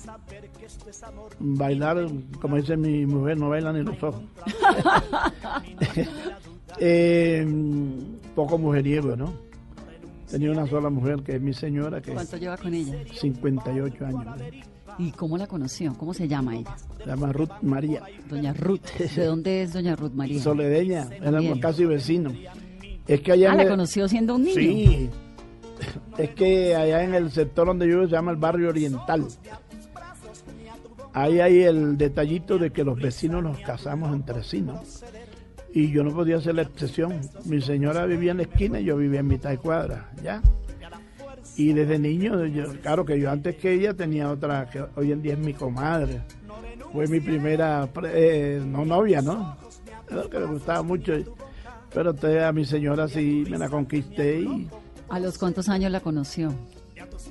[1.38, 2.08] Bailar,
[2.42, 4.22] como dice mi mujer, no bailan ni los ojos.
[6.78, 7.46] eh,
[8.34, 9.32] poco mujeriego, ¿no?
[10.30, 12.00] Tenía una sola mujer que es mi señora.
[12.00, 12.94] Que ¿Cuánto lleva con ella?
[13.12, 14.24] 58 años.
[14.98, 15.94] ¿Y cómo la conoció?
[15.94, 16.76] ¿Cómo se llama ella?
[16.98, 18.02] Se llama Ruth María.
[18.28, 18.82] Doña Ruth.
[19.16, 20.40] ¿De dónde es Doña Ruth María?
[20.40, 22.34] Soledeña, éramos casi vecinos.
[23.06, 24.54] Es que allá ah, la conoció siendo un niño.
[24.54, 25.10] Sí.
[26.18, 29.26] Es que allá en el sector donde yo se llama el barrio oriental.
[31.12, 34.80] Ahí hay el detallito de que los vecinos nos casamos entre sí, ¿no?
[35.72, 37.20] Y yo no podía hacer la excepción.
[37.44, 40.42] Mi señora vivía en la esquina y yo vivía en mitad de cuadra, ¿ya?
[41.56, 42.32] Y desde niño,
[42.82, 46.22] claro que yo antes que ella tenía otra, que hoy en día es mi comadre.
[46.92, 49.56] Fue mi primera, eh, no novia, ¿no?
[50.30, 51.12] que me gustaba mucho.
[51.92, 52.14] Pero
[52.46, 54.68] a mi señora sí me la conquisté y...
[55.08, 56.52] ¿A los cuántos años la conoció?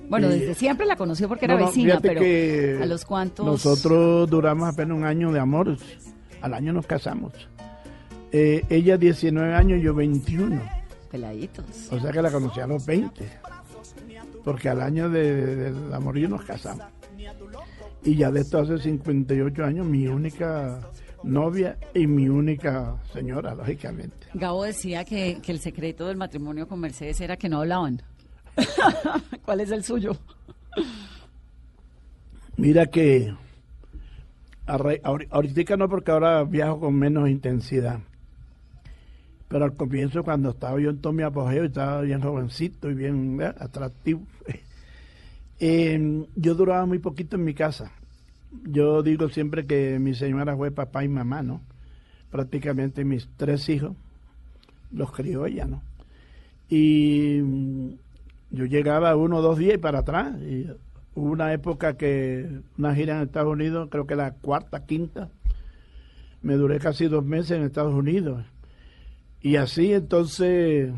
[0.09, 3.45] Bueno, desde siempre la conoció porque era vecina, pero ¿a los cuántos?
[3.45, 5.77] Nosotros duramos apenas un año de amor.
[6.41, 7.33] Al año nos casamos.
[8.31, 10.61] Eh, ella 19 años, yo 21.
[11.11, 11.65] Peladitos.
[11.91, 13.25] O sea que la conocí a los 20.
[14.43, 16.85] Porque al año del de, amorío nos casamos.
[18.03, 20.79] Y ya de esto hace 58 años, mi única
[21.23, 24.27] novia y mi única señora, lógicamente.
[24.33, 28.01] Gabo decía que, que el secreto del matrimonio con Mercedes era que no hablaban.
[29.45, 30.15] ¿Cuál es el suyo?
[32.55, 33.33] Mira que
[34.65, 37.99] ahorita no, porque ahora viajo con menos intensidad.
[39.49, 43.41] Pero al comienzo, cuando estaba yo en todo mi apogeo, estaba bien jovencito y bien
[43.41, 44.21] atractivo,
[45.59, 47.91] em, yo duraba muy poquito en mi casa.
[48.63, 51.61] Yo digo siempre que mi señora fue papá y mamá, ¿no?
[52.31, 53.95] Prácticamente mis tres hijos
[54.91, 55.81] los crió ella, ¿no?
[56.69, 57.89] Y mm,
[58.51, 60.35] yo llegaba uno o dos días y para atrás.
[61.15, 65.29] Hubo una época que una gira en Estados Unidos, creo que la cuarta, quinta,
[66.43, 68.45] me duré casi dos meses en Estados Unidos.
[69.41, 70.91] Y así entonces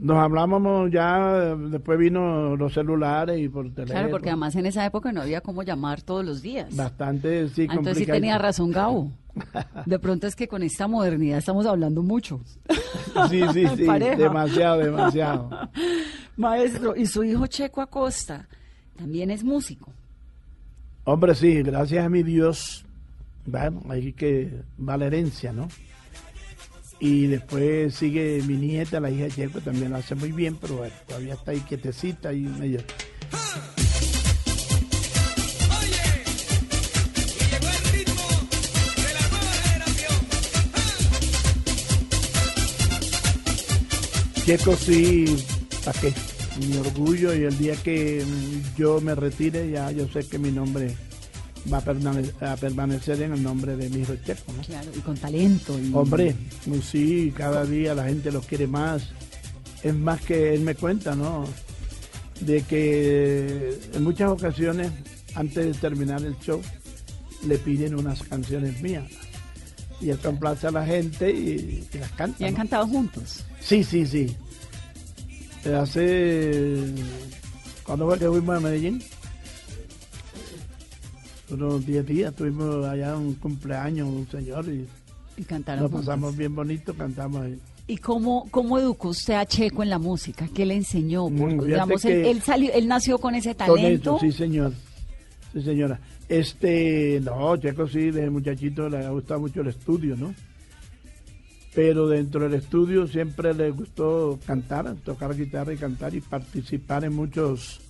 [0.00, 3.98] nos hablábamos ya, después vino los celulares y por teléfono.
[3.98, 6.74] Claro, porque además en esa época no había cómo llamar todos los días.
[6.74, 9.12] Bastante, sí, ah, Entonces sí tenía razón Gabo.
[9.86, 12.40] De pronto es que con esta modernidad estamos hablando mucho.
[13.28, 13.84] Sí, sí, sí,
[14.16, 15.50] demasiado, demasiado.
[16.36, 18.48] Maestro, ¿y su hijo Checo Acosta
[18.96, 19.92] también es músico?
[21.04, 22.86] Hombre, sí, gracias a mi Dios,
[23.44, 25.68] bueno, hay que va la herencia, ¿no?
[27.00, 31.32] Y después sigue mi nieta, la hija Checo, también lo hace muy bien, pero todavía
[31.32, 32.80] está ahí quietecita y medio...
[44.44, 45.44] Checo sí,
[45.84, 46.12] ¿para qué?
[46.66, 48.24] Mi orgullo y el día que
[48.76, 50.96] yo me retire ya yo sé que mi nombre
[51.72, 54.62] va a permanecer, en el nombre de mi Checo, ¿no?
[54.62, 55.78] Claro, y con talento.
[55.78, 55.90] Y...
[55.92, 56.34] Hombre,
[56.82, 59.08] sí, cada día la gente lo quiere más.
[59.82, 61.44] Es más que él me cuenta, ¿no?
[62.40, 64.90] De que en muchas ocasiones,
[65.34, 66.60] antes de terminar el show,
[67.46, 69.04] le piden unas canciones mías.
[70.00, 72.42] Y él complace a la gente y, las canta.
[72.42, 73.44] ¿Y han cantado juntos?
[73.60, 74.34] Sí, sí, sí.
[75.70, 76.94] Hace.
[77.82, 79.02] ¿Cuándo fue que fuimos a Medellín?
[81.52, 84.86] Unos 10 días tuvimos allá un cumpleaños, un señor, y,
[85.36, 87.58] y cantaron nos pasamos bien bonito, cantamos ahí.
[87.86, 90.48] ¿Y cómo, cómo educó usted a Checo en la música?
[90.54, 91.28] ¿Qué le enseñó?
[91.28, 94.18] Mm, digamos, él, salió, él nació con ese talento.
[94.20, 94.72] sí, señor.
[95.52, 95.98] Sí, señora.
[96.28, 100.32] Este, no, Checo sí, desde muchachito le ha gustado mucho el estudio, ¿no?
[101.74, 107.14] Pero dentro del estudio siempre le gustó cantar, tocar guitarra y cantar y participar en
[107.14, 107.80] muchos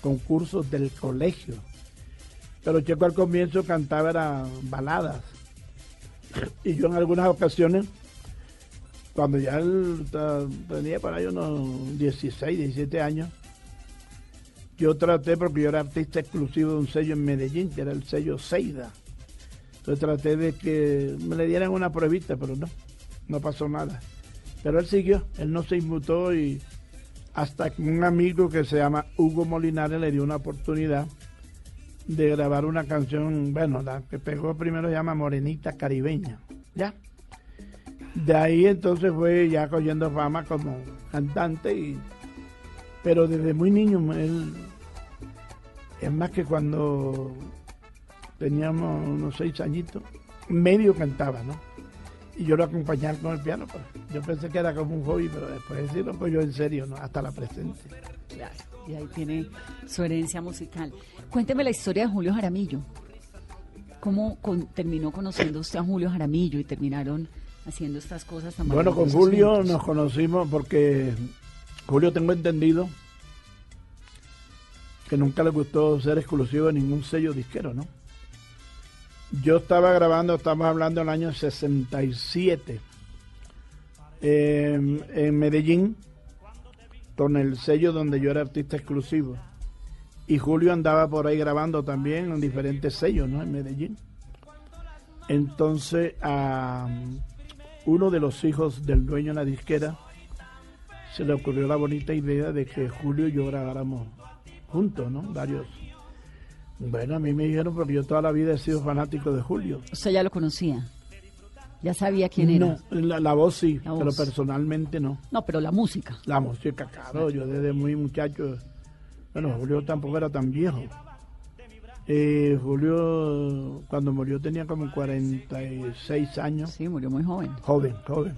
[0.00, 1.54] concursos del colegio
[2.64, 5.22] pero Checo al comienzo cantaba era baladas.
[6.62, 7.86] Y yo en algunas ocasiones,
[9.14, 10.04] cuando ya él
[10.68, 13.28] tenía para ahí unos 16, 17 años,
[14.76, 18.04] yo traté, porque yo era artista exclusivo de un sello en Medellín, que era el
[18.04, 18.90] sello Seida.
[19.78, 22.66] Entonces traté de que me le dieran una pruebita, pero no,
[23.28, 24.00] no pasó nada.
[24.62, 26.60] Pero él siguió, él no se inmutó y
[27.34, 31.06] hasta un amigo que se llama Hugo Molinares le dio una oportunidad
[32.16, 36.40] de grabar una canción, bueno, la que pegó primero se llama Morenita Caribeña,
[36.74, 36.92] ¿ya?
[38.14, 40.76] De ahí entonces fue ya cogiendo fama como
[41.12, 41.98] cantante, y,
[43.04, 44.52] pero desde muy niño, él,
[46.00, 47.32] es más que cuando
[48.38, 50.02] teníamos unos seis añitos,
[50.48, 51.54] medio cantaba, ¿no?
[52.36, 53.84] Y yo lo acompañaba con el piano, pues.
[54.12, 56.96] yo pensé que era como un hobby, pero después sí lo cogió en serio, ¿no?
[56.96, 57.78] Hasta la presente.
[58.88, 59.46] Y ahí tiene
[59.86, 60.92] su herencia musical.
[61.28, 62.80] Cuénteme la historia de Julio Jaramillo.
[64.00, 64.38] ¿Cómo
[64.74, 67.28] terminó conociendo usted a Julio Jaramillo y terminaron
[67.66, 71.12] haciendo estas cosas tan Bueno, con Julio nos conocimos porque
[71.86, 72.88] Julio tengo entendido
[75.08, 77.86] que nunca le gustó ser exclusivo de ningún sello disquero, ¿no?
[79.42, 82.80] Yo estaba grabando, estamos hablando del año 67,
[84.22, 85.96] en Medellín,
[87.20, 89.36] con el sello donde yo era artista exclusivo.
[90.26, 93.42] Y Julio andaba por ahí grabando también en diferentes sellos, ¿no?
[93.42, 93.98] En Medellín.
[95.28, 96.88] Entonces, a
[97.84, 99.98] uno de los hijos del dueño de la disquera
[101.14, 104.08] se le ocurrió la bonita idea de que Julio y yo grabáramos
[104.68, 105.20] juntos, ¿no?
[105.20, 105.66] Varios.
[106.78, 109.82] Bueno, a mí me dijeron, porque yo toda la vida he sido fanático de Julio.
[109.92, 110.88] ¿Usted ya lo conocía?
[111.82, 112.76] ¿Ya sabía quién era?
[112.90, 115.18] No, la, voz sí, pero personalmente no.
[115.30, 116.18] No, pero la música.
[116.26, 118.58] La música, claro, yo desde muy muchacho
[119.32, 120.82] bueno, Julio tampoco era tan viejo.
[122.06, 126.70] Eh, Julio, cuando murió, tenía como 46 años.
[126.70, 127.52] Sí, murió muy joven.
[127.62, 128.34] Joven, joven.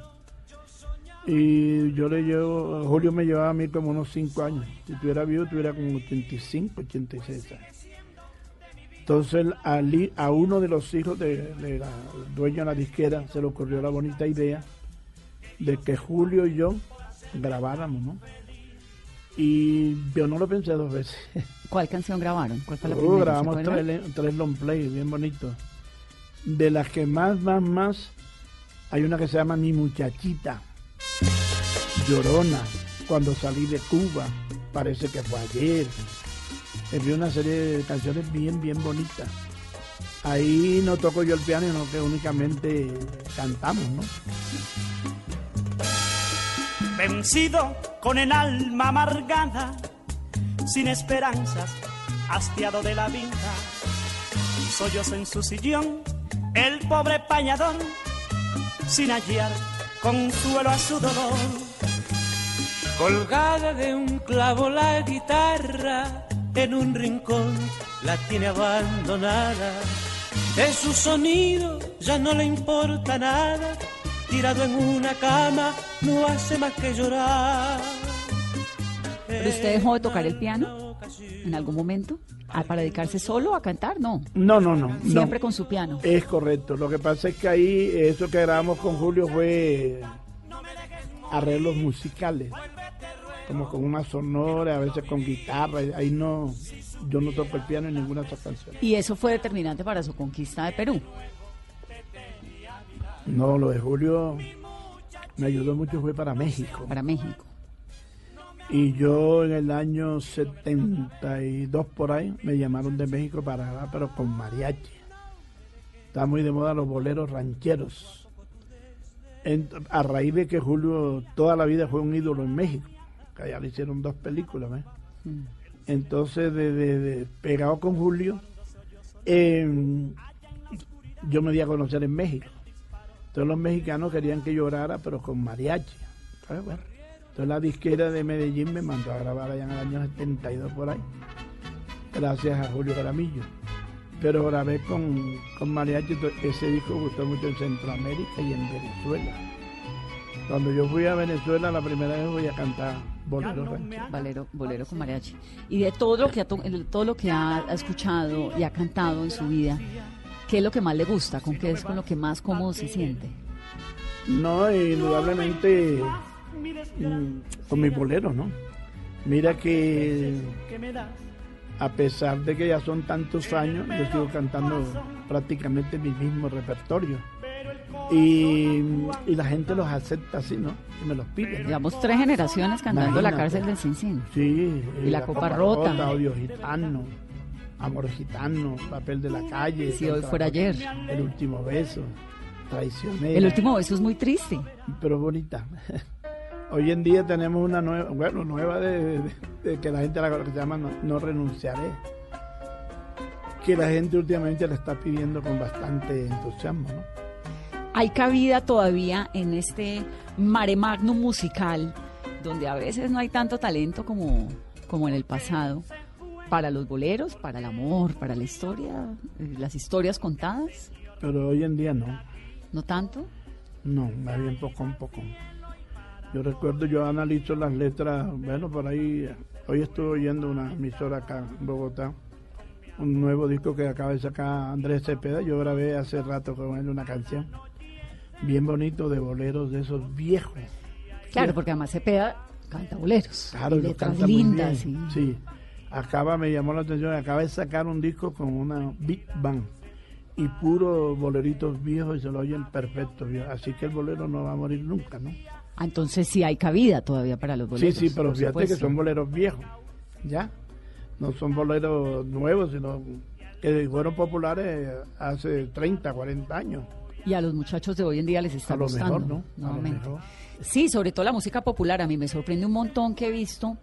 [1.26, 4.66] Y yo le llevo, Julio me llevaba a mí como unos 5 años.
[4.86, 7.81] Si tuviera vivo, tuviera como 85, 86 años.
[9.02, 11.90] Entonces a, uno de los hijos de, de la
[12.36, 14.62] dueña de la disquera se le ocurrió la bonita idea
[15.58, 16.76] de que Julio y yo
[17.34, 18.16] grabáramos, ¿no?
[19.36, 21.16] Y yo no lo pensé dos veces.
[21.68, 22.60] ¿Cuál canción grabaron?
[22.60, 23.18] ¿Cuál fue la primera?
[23.18, 25.52] ¿Se grabamos tres, tres long play bien bonitos.
[26.44, 28.10] De las que más, más, más,
[28.90, 30.62] hay una que se llama Mi Muchachita,
[32.08, 32.60] Llorona,
[33.08, 34.26] Cuando salí de Cuba,
[34.72, 35.86] parece que fue ayer.
[36.92, 39.28] Envió una serie de canciones bien, bien bonitas.
[40.24, 42.92] Ahí no toco yo el piano, sino que únicamente
[43.34, 44.02] cantamos, ¿no?
[46.96, 49.72] vencido con el alma amargada,
[50.66, 51.70] sin esperanzas,
[52.28, 53.30] hastiado de la vida.
[54.70, 56.02] Sollozó en su sillón
[56.54, 57.76] el pobre pañador,
[58.86, 59.50] sin hallar
[60.00, 61.38] consuelo a su dolor.
[62.98, 67.54] Colgada de un clavo la guitarra, en un rincón
[68.04, 69.72] la tiene abandonada.
[70.56, 73.76] De su sonido ya no le importa nada,
[74.28, 77.80] tirado en una cama no hace más que llorar.
[79.26, 80.96] ¿Pero usted dejó de tocar el piano
[81.44, 82.18] en algún momento?
[82.48, 83.98] Ah, ¿Para dedicarse solo a cantar?
[83.98, 84.20] No.
[84.34, 84.88] No, no, no.
[84.88, 85.10] no.
[85.10, 85.98] Siempre con su piano.
[86.02, 86.76] Es correcto.
[86.76, 90.02] Lo que pasa es que ahí, eso que grabamos con Julio fue
[91.30, 92.52] arreglos musicales,
[93.48, 95.80] como con una sonora, a veces con guitarra.
[95.96, 96.54] Ahí no,
[97.08, 98.82] yo no toco el piano en ninguna de esas canciones.
[98.82, 101.00] Y eso fue determinante para su conquista de Perú.
[103.26, 104.36] No, lo de Julio
[105.36, 106.84] me ayudó mucho, fue para México.
[106.88, 107.44] Para México.
[108.70, 114.14] Y yo en el año 72 por ahí me llamaron de México para grabar, pero
[114.14, 114.90] con mariachi.
[116.06, 118.28] Está muy de moda los boleros rancheros.
[119.44, 122.88] En- a raíz de que Julio toda la vida fue un ídolo en México,
[123.42, 124.70] que allá le hicieron dos películas.
[124.70, 124.84] ¿ves?
[125.24, 125.40] Mm.
[125.86, 128.40] Entonces, de, de- de- pegado con Julio,
[129.26, 129.68] eh,
[131.28, 132.46] yo me di a conocer en México.
[133.28, 135.94] Entonces los mexicanos querían que llorara, pero con mariachi.
[136.46, 136.64] ¿sabes?
[136.64, 136.80] Bueno,
[137.20, 140.90] entonces la disquera de Medellín me mandó a grabar allá en el año 72 por
[140.90, 140.98] ahí,
[142.12, 143.42] gracias a Julio Gramillo.
[144.20, 145.18] Pero grabé con,
[145.58, 149.32] con mariachi, ese disco gustó mucho en Centroamérica y en Venezuela.
[150.48, 152.94] Cuando yo fui a Venezuela, la primera vez voy a cantar
[153.26, 154.10] boleros rancheros.
[154.10, 155.36] Bolero, bolero con mariachi.
[155.68, 159.24] Y de todo lo que ha, todo lo que ha ha escuchado y ha cantado
[159.24, 159.78] en su vida,
[160.48, 161.40] ¿qué es lo que más le gusta?
[161.40, 163.28] ¿Con qué es con lo que más cómodo se siente?
[164.28, 166.00] No, indudablemente
[166.98, 168.50] mm, con mis boleros, ¿no?
[169.24, 170.40] Mira que
[171.78, 174.84] a pesar de que ya son tantos años, yo sigo cantando
[175.28, 177.18] prácticamente mi mismo repertorio.
[178.10, 178.82] Y,
[179.26, 180.70] y la gente los acepta así, ¿no?
[181.02, 181.66] Y me los piden.
[181.66, 184.22] Llevamos tres generaciones cantando La cárcel del Cincín.
[184.34, 186.10] Sí, Y la copa rota.
[186.10, 187.04] Odio gitano,
[187.78, 189.92] amor gitano, papel de la calle.
[189.92, 190.76] Si hoy fuera la- ayer.
[191.08, 192.02] El último beso,
[192.70, 193.38] traicionera.
[193.38, 194.60] El último beso es muy triste.
[195.00, 195.66] pero bonita.
[196.70, 199.20] Hoy en día tenemos una nueva, bueno, nueva de, de-
[199.62, 201.90] de que la gente la que se llama no, No renunciaré.
[203.64, 207.21] Que la gente últimamente la está pidiendo con bastante entusiasmo, ¿no?
[207.94, 210.02] Hay cabida todavía en este
[210.38, 211.92] mare magnum musical,
[212.42, 214.48] donde a veces no hay tanto talento como,
[214.88, 215.82] como en el pasado,
[216.48, 220.90] para los boleros, para el amor, para la historia, eh, las historias contadas,
[221.20, 222.06] Pero hoy en día no,
[222.72, 223.26] ¿no tanto?
[223.84, 225.20] no, más bien poco a poco.
[226.32, 229.28] Yo recuerdo, yo analizo las letras, bueno, por ahí,
[229.66, 232.12] hoy estuve oyendo una emisora acá en Bogotá,
[232.98, 236.88] un nuevo disco que acaba de sacar Andrés Cepeda, yo grabé hace rato con él
[236.88, 237.46] una canción,
[238.42, 240.58] bien bonito de boleros de esos viejos.
[241.32, 242.36] Claro, porque además Cepeda
[242.68, 244.84] canta boleros, Claro, y letras canta muy lindas.
[244.84, 245.06] bien.
[245.08, 245.38] y- Sí,
[245.90, 249.64] acaba, me llamó la atención, acaba de sacar un disco con una Big Band
[250.36, 253.26] y puro boleritos viejos y se lo oyen perfecto.
[253.50, 255.30] Así que el bolero no va a morir nunca, ¿no?
[255.76, 257.94] Ah, entonces sí hay cabida todavía para los boleros.
[257.94, 259.64] sí, sí, pero fíjate que son boleros viejos,
[260.24, 260.50] ¿ya?
[261.18, 263.02] No son boleros nuevos, sino
[263.60, 264.88] que fueron populares
[265.18, 266.84] hace 30, 40 años.
[267.24, 269.18] Y a los muchachos de hoy en día les está A lo gustando.
[269.18, 269.36] mejor, ¿no?
[269.36, 270.08] A lo nuevamente.
[270.08, 270.20] mejor.
[270.60, 272.00] Sí, sobre todo la música popular.
[272.02, 273.76] A mí me sorprende un montón que he visto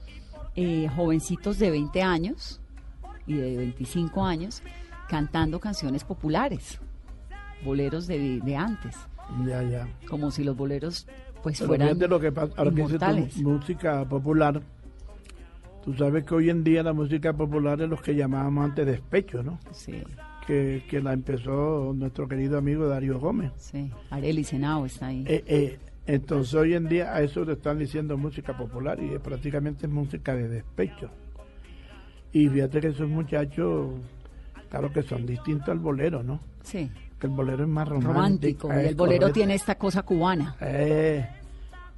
[0.55, 2.59] eh, jovencitos de 20 años
[3.27, 4.61] y de 25 años
[5.07, 6.79] cantando canciones populares,
[7.63, 8.95] boleros de, de antes,
[9.45, 9.87] Ya, ya.
[10.07, 11.07] como si los boleros
[11.41, 13.37] pues Pero fueran fíjate lo que pasa, ahora inmortales.
[13.37, 14.61] música popular,
[15.83, 19.41] tú sabes que hoy en día la música popular es lo que llamábamos antes despecho,
[19.41, 19.57] ¿no?
[19.71, 20.03] Sí,
[20.49, 23.51] Que, que la empezó nuestro querido amigo Darío Gómez.
[23.57, 23.91] sí.
[24.09, 25.23] Arely Senao está ahí.
[25.27, 25.77] Eh, eh,
[26.07, 30.33] entonces hoy en día a eso le están diciendo música popular y es prácticamente música
[30.33, 31.11] de despecho.
[32.31, 33.91] Y fíjate que esos muchachos,
[34.71, 36.39] claro que son distintos al bolero, ¿no?
[36.63, 36.89] sí,
[37.19, 38.13] Que el bolero es más romántico.
[38.13, 38.67] romántico.
[38.69, 39.33] Y el bolero correcto.
[39.33, 40.55] tiene esta cosa cubana.
[40.61, 41.27] Eh,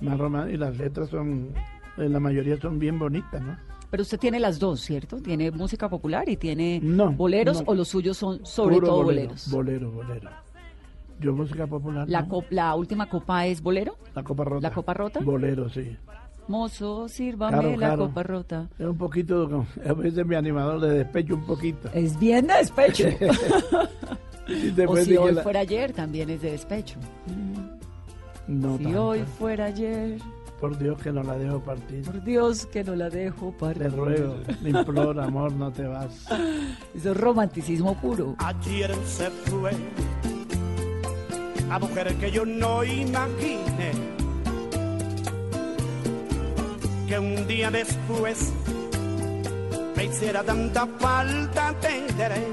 [0.01, 1.53] más romántico y las letras son
[1.97, 3.55] eh, la mayoría son bien bonitas, ¿no?
[3.91, 5.17] Pero usted tiene las dos, ¿cierto?
[5.21, 7.71] Tiene música popular y tiene No, boleros no.
[7.71, 9.51] o los suyos son sobre Puro todo bolero, boleros.
[9.51, 10.29] Bolero, bolero.
[11.19, 12.09] Yo música popular.
[12.09, 12.29] La, ¿no?
[12.29, 13.95] cop- la última copa es bolero.
[14.15, 14.67] La copa rota.
[14.69, 15.19] ¿La copa rota?
[15.19, 15.95] Bolero, sí.
[16.47, 18.07] Mozo, sírvame Claro, la claro.
[18.07, 18.69] copa rota.
[18.79, 21.89] Es un poquito, a veces mi animador le despecho un poquito.
[21.93, 23.05] Es bien de despecho.
[24.87, 26.97] O si hoy la- fuera ayer, también es de despecho.
[28.47, 29.07] No Si tanto.
[29.07, 30.17] hoy fuera ayer,
[30.61, 32.03] Por Dios que no la dejo partir.
[32.03, 33.91] por Dios que no la dejo Te partir.
[33.91, 36.27] ruego, te imploro, amor, no te vas.
[36.95, 38.35] Eso es romanticismo puro.
[38.37, 39.71] Ayer se fue
[41.69, 43.91] a mujer que yo no imaginé
[47.07, 48.53] que un día después
[49.95, 52.45] me hiciera tanta falta tendré.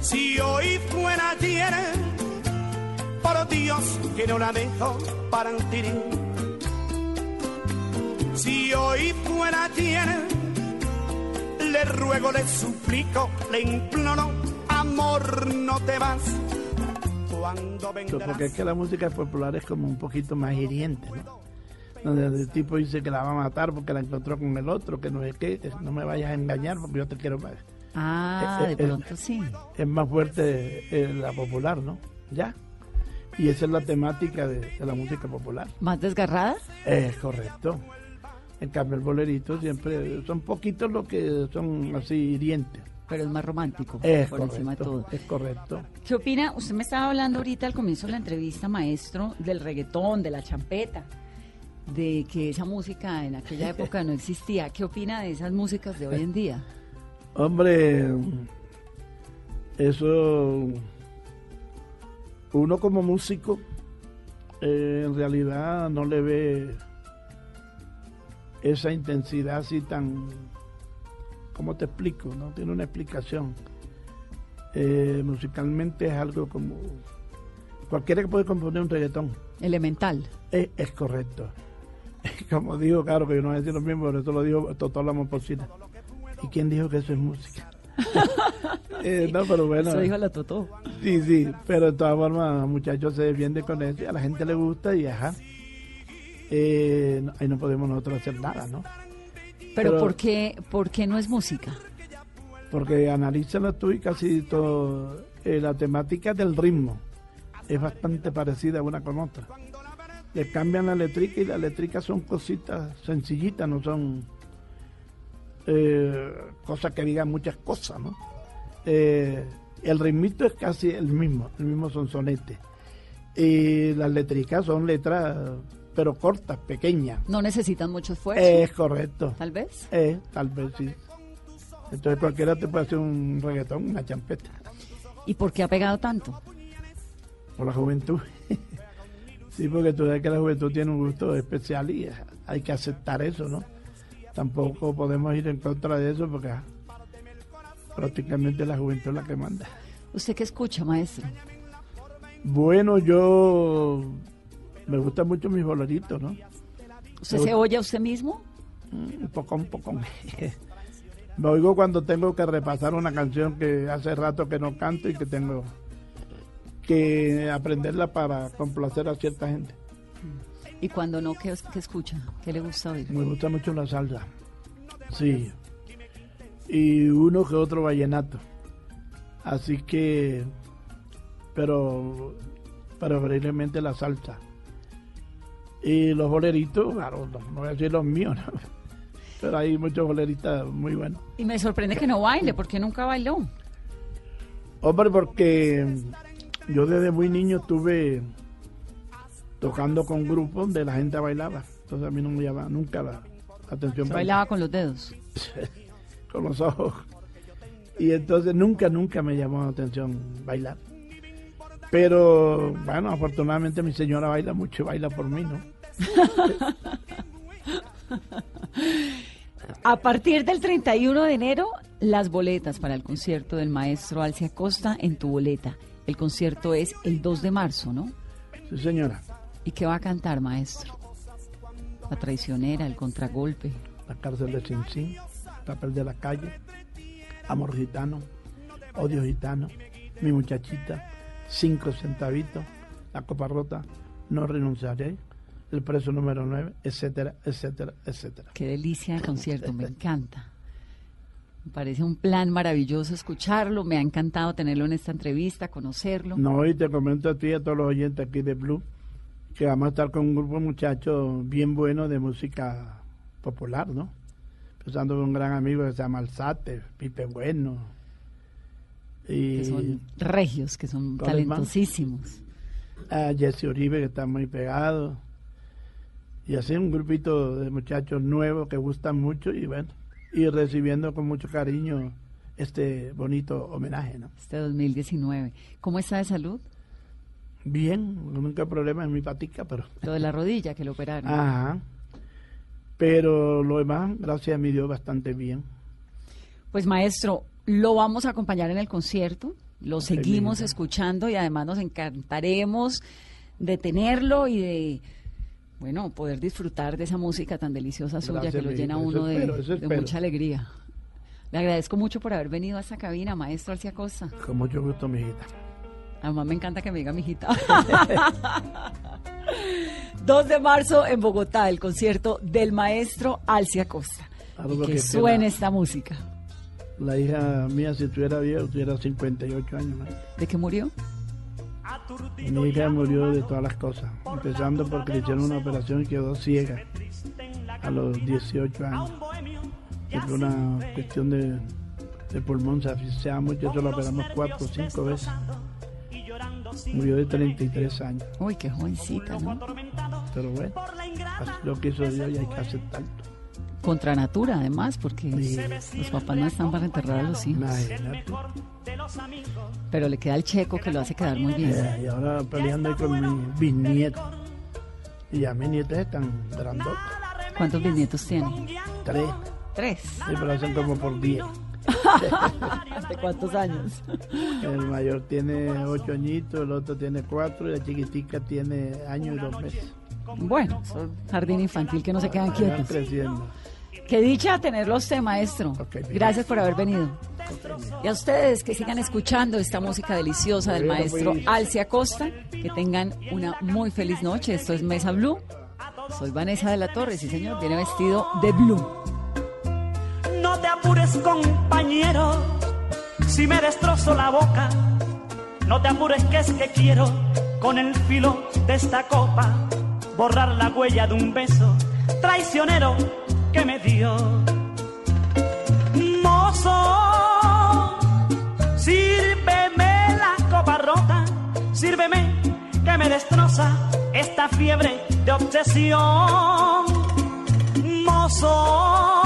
[0.00, 1.72] Si hoy fuera ayer,
[3.26, 4.98] por Dios que no la dejo
[5.30, 5.84] partir.
[8.34, 10.08] Si hoy fuera ayer,
[11.72, 14.30] le ruego, le suplico, le imploro,
[14.68, 16.22] amor, no te vas.
[17.30, 18.28] Cuando Pues vendrás.
[18.28, 21.40] Porque es que la música popular es como un poquito más hiriente, ¿no?
[22.04, 25.00] Donde el tipo dice que la va a matar porque la encontró con el otro,
[25.00, 27.54] que no es que no me vayas a engañar porque yo te quiero más.
[27.94, 29.42] Ah, Eh, de eh, pronto sí.
[29.76, 31.98] Es más fuerte eh, la popular, ¿no?
[32.30, 32.54] Ya.
[33.38, 35.68] Y esa es la temática de, de la música popular.
[35.80, 36.56] ¿Más desgarrada?
[36.86, 37.78] Es correcto.
[38.60, 42.82] En cambio, el bolerito siempre son poquitos los que son así hirientes.
[43.08, 44.84] Pero es más romántico, Es por encima de correcto.
[44.84, 45.06] todo.
[45.12, 45.82] Es correcto.
[46.04, 46.52] ¿Qué opina?
[46.56, 50.42] Usted me estaba hablando ahorita al comienzo de la entrevista, maestro, del reggaetón, de la
[50.42, 51.04] champeta,
[51.94, 54.70] de que esa música en aquella época no existía.
[54.70, 56.64] ¿Qué opina de esas músicas de hoy en día?
[57.34, 58.06] Hombre,
[59.78, 60.66] eso,
[62.56, 63.58] uno como músico,
[64.60, 66.76] eh, en realidad no le ve
[68.62, 70.28] esa intensidad así tan,
[71.52, 72.34] ¿cómo te explico?
[72.34, 73.54] No tiene una explicación.
[74.74, 76.76] Eh, musicalmente es algo como,
[77.88, 79.30] cualquiera que puede componer un reggaetón,
[79.60, 80.28] Elemental.
[80.50, 81.48] es, es correcto.
[82.50, 84.74] Como digo, claro que yo no voy a decir lo mismo, pero eso lo dijo
[84.74, 85.68] Totó la Momposina.
[86.42, 87.70] ¿Y quién dijo que eso es música?
[89.02, 89.90] Eh, no, pero bueno.
[89.90, 90.68] Eso dijo la Totó.
[91.00, 94.44] Sí, sí, pero de todas formas, muchachos se defienden con eso y a la gente
[94.44, 95.32] le gusta y ajá.
[96.50, 98.82] Eh, ahí no podemos nosotros hacer nada, ¿no?
[99.76, 101.72] Pero, Pero- ¿por, qué, ¿por qué no es música?
[102.70, 106.98] Porque analízalo tú y casi todo, eh, la temática del ritmo
[107.68, 109.46] es bastante parecida una con otra.
[110.34, 114.24] Le cambian la letrica y las letricas son cositas sencillitas, no son
[115.66, 116.32] eh,
[116.64, 118.16] cosas que digan muchas cosas, ¿no?
[118.84, 119.44] Eh,
[119.82, 122.58] el ritmito es casi el mismo, el mismo sonsonete.
[123.36, 125.36] Y las letricas son letras,
[125.94, 127.28] pero cortas, pequeñas.
[127.28, 129.34] No necesitan mucho esfuerzo, Es correcto.
[129.36, 129.88] tal vez.
[129.90, 130.90] Eh, tal vez sí.
[131.92, 134.50] Entonces cualquiera te puede hacer un reggaetón, una champeta,
[135.26, 136.40] ¿Y por qué ha pegado tanto?
[137.56, 138.20] por la juventud.
[139.50, 142.08] sí, porque tú sabes que la juventud tiene un gusto especial y
[142.46, 143.64] hay que aceptar eso, ¿no?
[144.36, 146.52] Tampoco podemos ir en contra de eso porque
[147.96, 149.66] prácticamente la juventud es la que manda.
[150.12, 151.26] ¿Usted qué escucha, maestro?
[152.44, 154.04] Bueno, yo
[154.86, 156.28] me gustan mucho mis boleritos, ¿no?
[156.30, 156.42] ¿Usted
[157.20, 158.42] Me se gusta- oye a usted mismo?
[158.92, 159.92] Mm, Un poco, un poco.
[161.38, 165.14] Me oigo cuando tengo que repasar una canción que hace rato que no canto y
[165.14, 165.64] que tengo
[166.82, 169.74] que aprenderla para complacer a cierta gente.
[170.80, 172.20] ¿Y cuando no, qué, qué escucha?
[172.44, 173.10] ¿Qué le gusta oír?
[173.10, 174.20] Me gusta mucho la salsa.
[175.10, 175.50] Sí.
[176.68, 178.38] Y uno que otro vallenato.
[179.44, 180.44] Así que,
[181.54, 182.34] pero
[182.98, 184.38] preferiblemente la salsa.
[185.82, 188.52] Y los boleritos, claro, no, no voy a decir los míos, ¿no?
[189.40, 191.22] pero hay muchos boleritas muy buenos.
[191.38, 193.38] Y me sorprende que no baile, porque nunca bailó.
[194.80, 195.96] Hombre, porque
[196.68, 198.22] yo desde muy niño estuve
[199.58, 201.64] tocando con grupos donde la gente bailaba.
[201.82, 203.22] Entonces a mí no me llamaba nunca la,
[203.70, 204.08] atención.
[204.08, 205.14] Se bailaba con los dedos.
[206.32, 206.94] con los ojos.
[207.98, 210.76] Y entonces nunca, nunca me llamó la atención bailar.
[211.90, 215.60] Pero bueno, afortunadamente mi señora baila mucho y baila por mí, ¿no?
[219.82, 221.68] A partir del 31 de enero,
[222.00, 225.76] las boletas para el concierto del maestro Alcia Costa en tu boleta.
[226.06, 228.12] El concierto es el 2 de marzo, ¿no?
[228.70, 229.22] Sí, señora.
[229.66, 230.96] ¿Y qué va a cantar, maestro?
[232.08, 233.72] La traicionera, el contragolpe.
[234.08, 235.16] La cárcel de Sin Sin,
[235.66, 236.52] papel de la calle,
[237.48, 238.20] amor gitano,
[238.94, 239.66] odio gitano,
[240.20, 241.10] mi muchachita,
[241.48, 242.64] cinco centavitos,
[243.12, 243.82] la copa rota,
[244.30, 245.16] no renunciaré,
[245.72, 248.52] el preso número 9, etcétera, etcétera, etcétera.
[248.54, 250.44] Qué delicia de concierto, me encanta.
[251.64, 256.36] Me parece un plan maravilloso escucharlo, me ha encantado tenerlo en esta entrevista, conocerlo.
[256.38, 258.80] No, y te comento a ti y a todos los oyentes aquí de Blue
[259.56, 263.00] que vamos a estar con un grupo de muchachos bien bueno de música
[263.40, 264.10] popular, ¿no?
[264.80, 267.78] Empezando con un gran amigo que se llama Alzate, Pipe Bueno.
[269.26, 272.40] Y que son regios, que son talentosísimos.
[273.10, 275.16] A Jesse Uribe, que está muy pegado.
[276.46, 279.88] Y así un grupito de muchachos nuevos que gustan mucho y bueno,
[280.32, 282.12] y recibiendo con mucho cariño
[282.56, 284.30] este bonito homenaje, ¿no?
[284.38, 285.52] Este 2019.
[285.80, 286.60] ¿Cómo está de salud?
[287.68, 289.86] Bien, nunca problema en mi patica, pero...
[290.02, 291.28] Lo de la rodilla que lo operaron.
[291.28, 291.78] Ajá.
[292.96, 295.64] Pero lo demás, gracias a mi Dios, bastante bien.
[296.70, 301.78] Pues maestro, lo vamos a acompañar en el concierto, lo seguimos escuchando y además nos
[301.78, 303.02] encantaremos
[303.58, 305.00] de tenerlo y de,
[305.80, 309.44] bueno, poder disfrutar de esa música tan deliciosa suya que lo llena uno de,
[309.88, 310.68] mucha alegría.
[311.50, 314.30] Le agradezco mucho por haber venido a esta cabina, maestro Alcia Costa.
[314.46, 315.65] Con mucho gusto, mi hijita.
[316.26, 317.56] Además me encanta que me diga mi hijita.
[320.24, 324.28] 2 de marzo en Bogotá, el concierto del maestro Alcia Costa.
[324.84, 326.16] que, suene esta música.
[326.98, 329.98] La hija mía, si tuviera viejo, tuviera 58 años.
[330.36, 330.90] ¿De qué murió?
[332.38, 336.34] Mi hija murió de todas las cosas, empezando porque le hicieron una operación y quedó
[336.34, 336.82] ciega
[337.82, 339.12] a los 18 años.
[340.10, 341.60] Por una cuestión de,
[342.32, 345.28] de pulmón, se asfixiaba mucho, eso lo operamos cuatro o cinco veces.
[346.92, 348.24] Murió de 33 años.
[348.38, 349.58] Uy, qué jovencita, ¿no?
[350.34, 350.72] Pero bueno,
[351.64, 353.08] lo que hizo Dios y hay que aceptarlo.
[353.82, 355.30] Contra natura, además, porque
[355.96, 357.70] los papás no están para enterrar a los hijos.
[359.90, 361.72] Pero le queda el checo que lo hace quedar muy bien.
[361.72, 364.20] Eh, y ahora peleando con mi bisnieto.
[365.30, 366.98] Y ya mis nietos están grandotes.
[367.56, 368.66] ¿Cuántos bisnietos tienen?
[369.04, 369.28] Tres.
[369.74, 370.00] Tres.
[370.00, 371.44] Sí, pero hacen como por diez.
[373.08, 374.02] ¿De cuántos años?
[374.62, 379.38] El mayor tiene ocho añitos, el otro tiene cuatro y la chiquitica tiene año y
[379.38, 379.92] dos meses.
[380.38, 382.86] Bueno, son jardín infantil que no se quedan quietos.
[382.88, 383.46] creciendo.
[384.08, 385.72] Qué dicha tenerlo usted, maestro.
[386.10, 387.10] Gracias por haber venido.
[388.02, 391.34] Y a ustedes que sigan escuchando esta música deliciosa del maestro.
[391.46, 394.54] Alcia Costa, que tengan una muy feliz noche.
[394.54, 395.38] Esto es Mesa Blue.
[396.18, 398.86] Soy Vanessa de la Torre, sí señor, viene vestido de blue.
[400.40, 401.18] No te apures,
[401.76, 402.32] compañero,
[403.26, 404.70] si me destrozo la boca.
[405.66, 407.06] No te apures, que es que quiero,
[407.60, 409.68] con el filo de esta copa,
[410.16, 411.76] borrar la huella de un beso
[412.22, 412.96] traicionero
[413.52, 414.16] que me dio.
[416.22, 416.78] Mozo,
[418.78, 421.26] sírveme la copa rota,
[421.74, 422.40] sírveme
[422.86, 423.70] que me destroza
[424.14, 426.86] esta fiebre de obsesión.
[428.06, 429.25] Mozo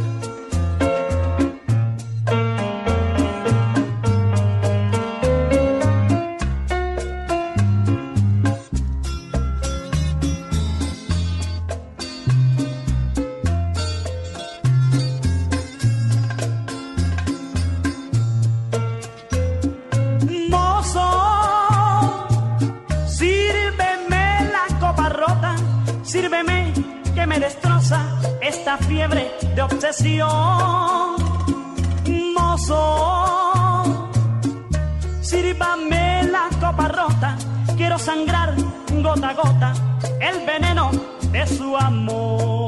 [28.41, 30.29] Esta fiebre de obsesión.
[32.35, 34.09] Mozo,
[35.21, 37.37] sírvame la copa rota,
[37.77, 38.55] quiero sangrar
[39.03, 39.73] gota a gota
[40.19, 40.91] el veneno
[41.31, 42.60] de su amor.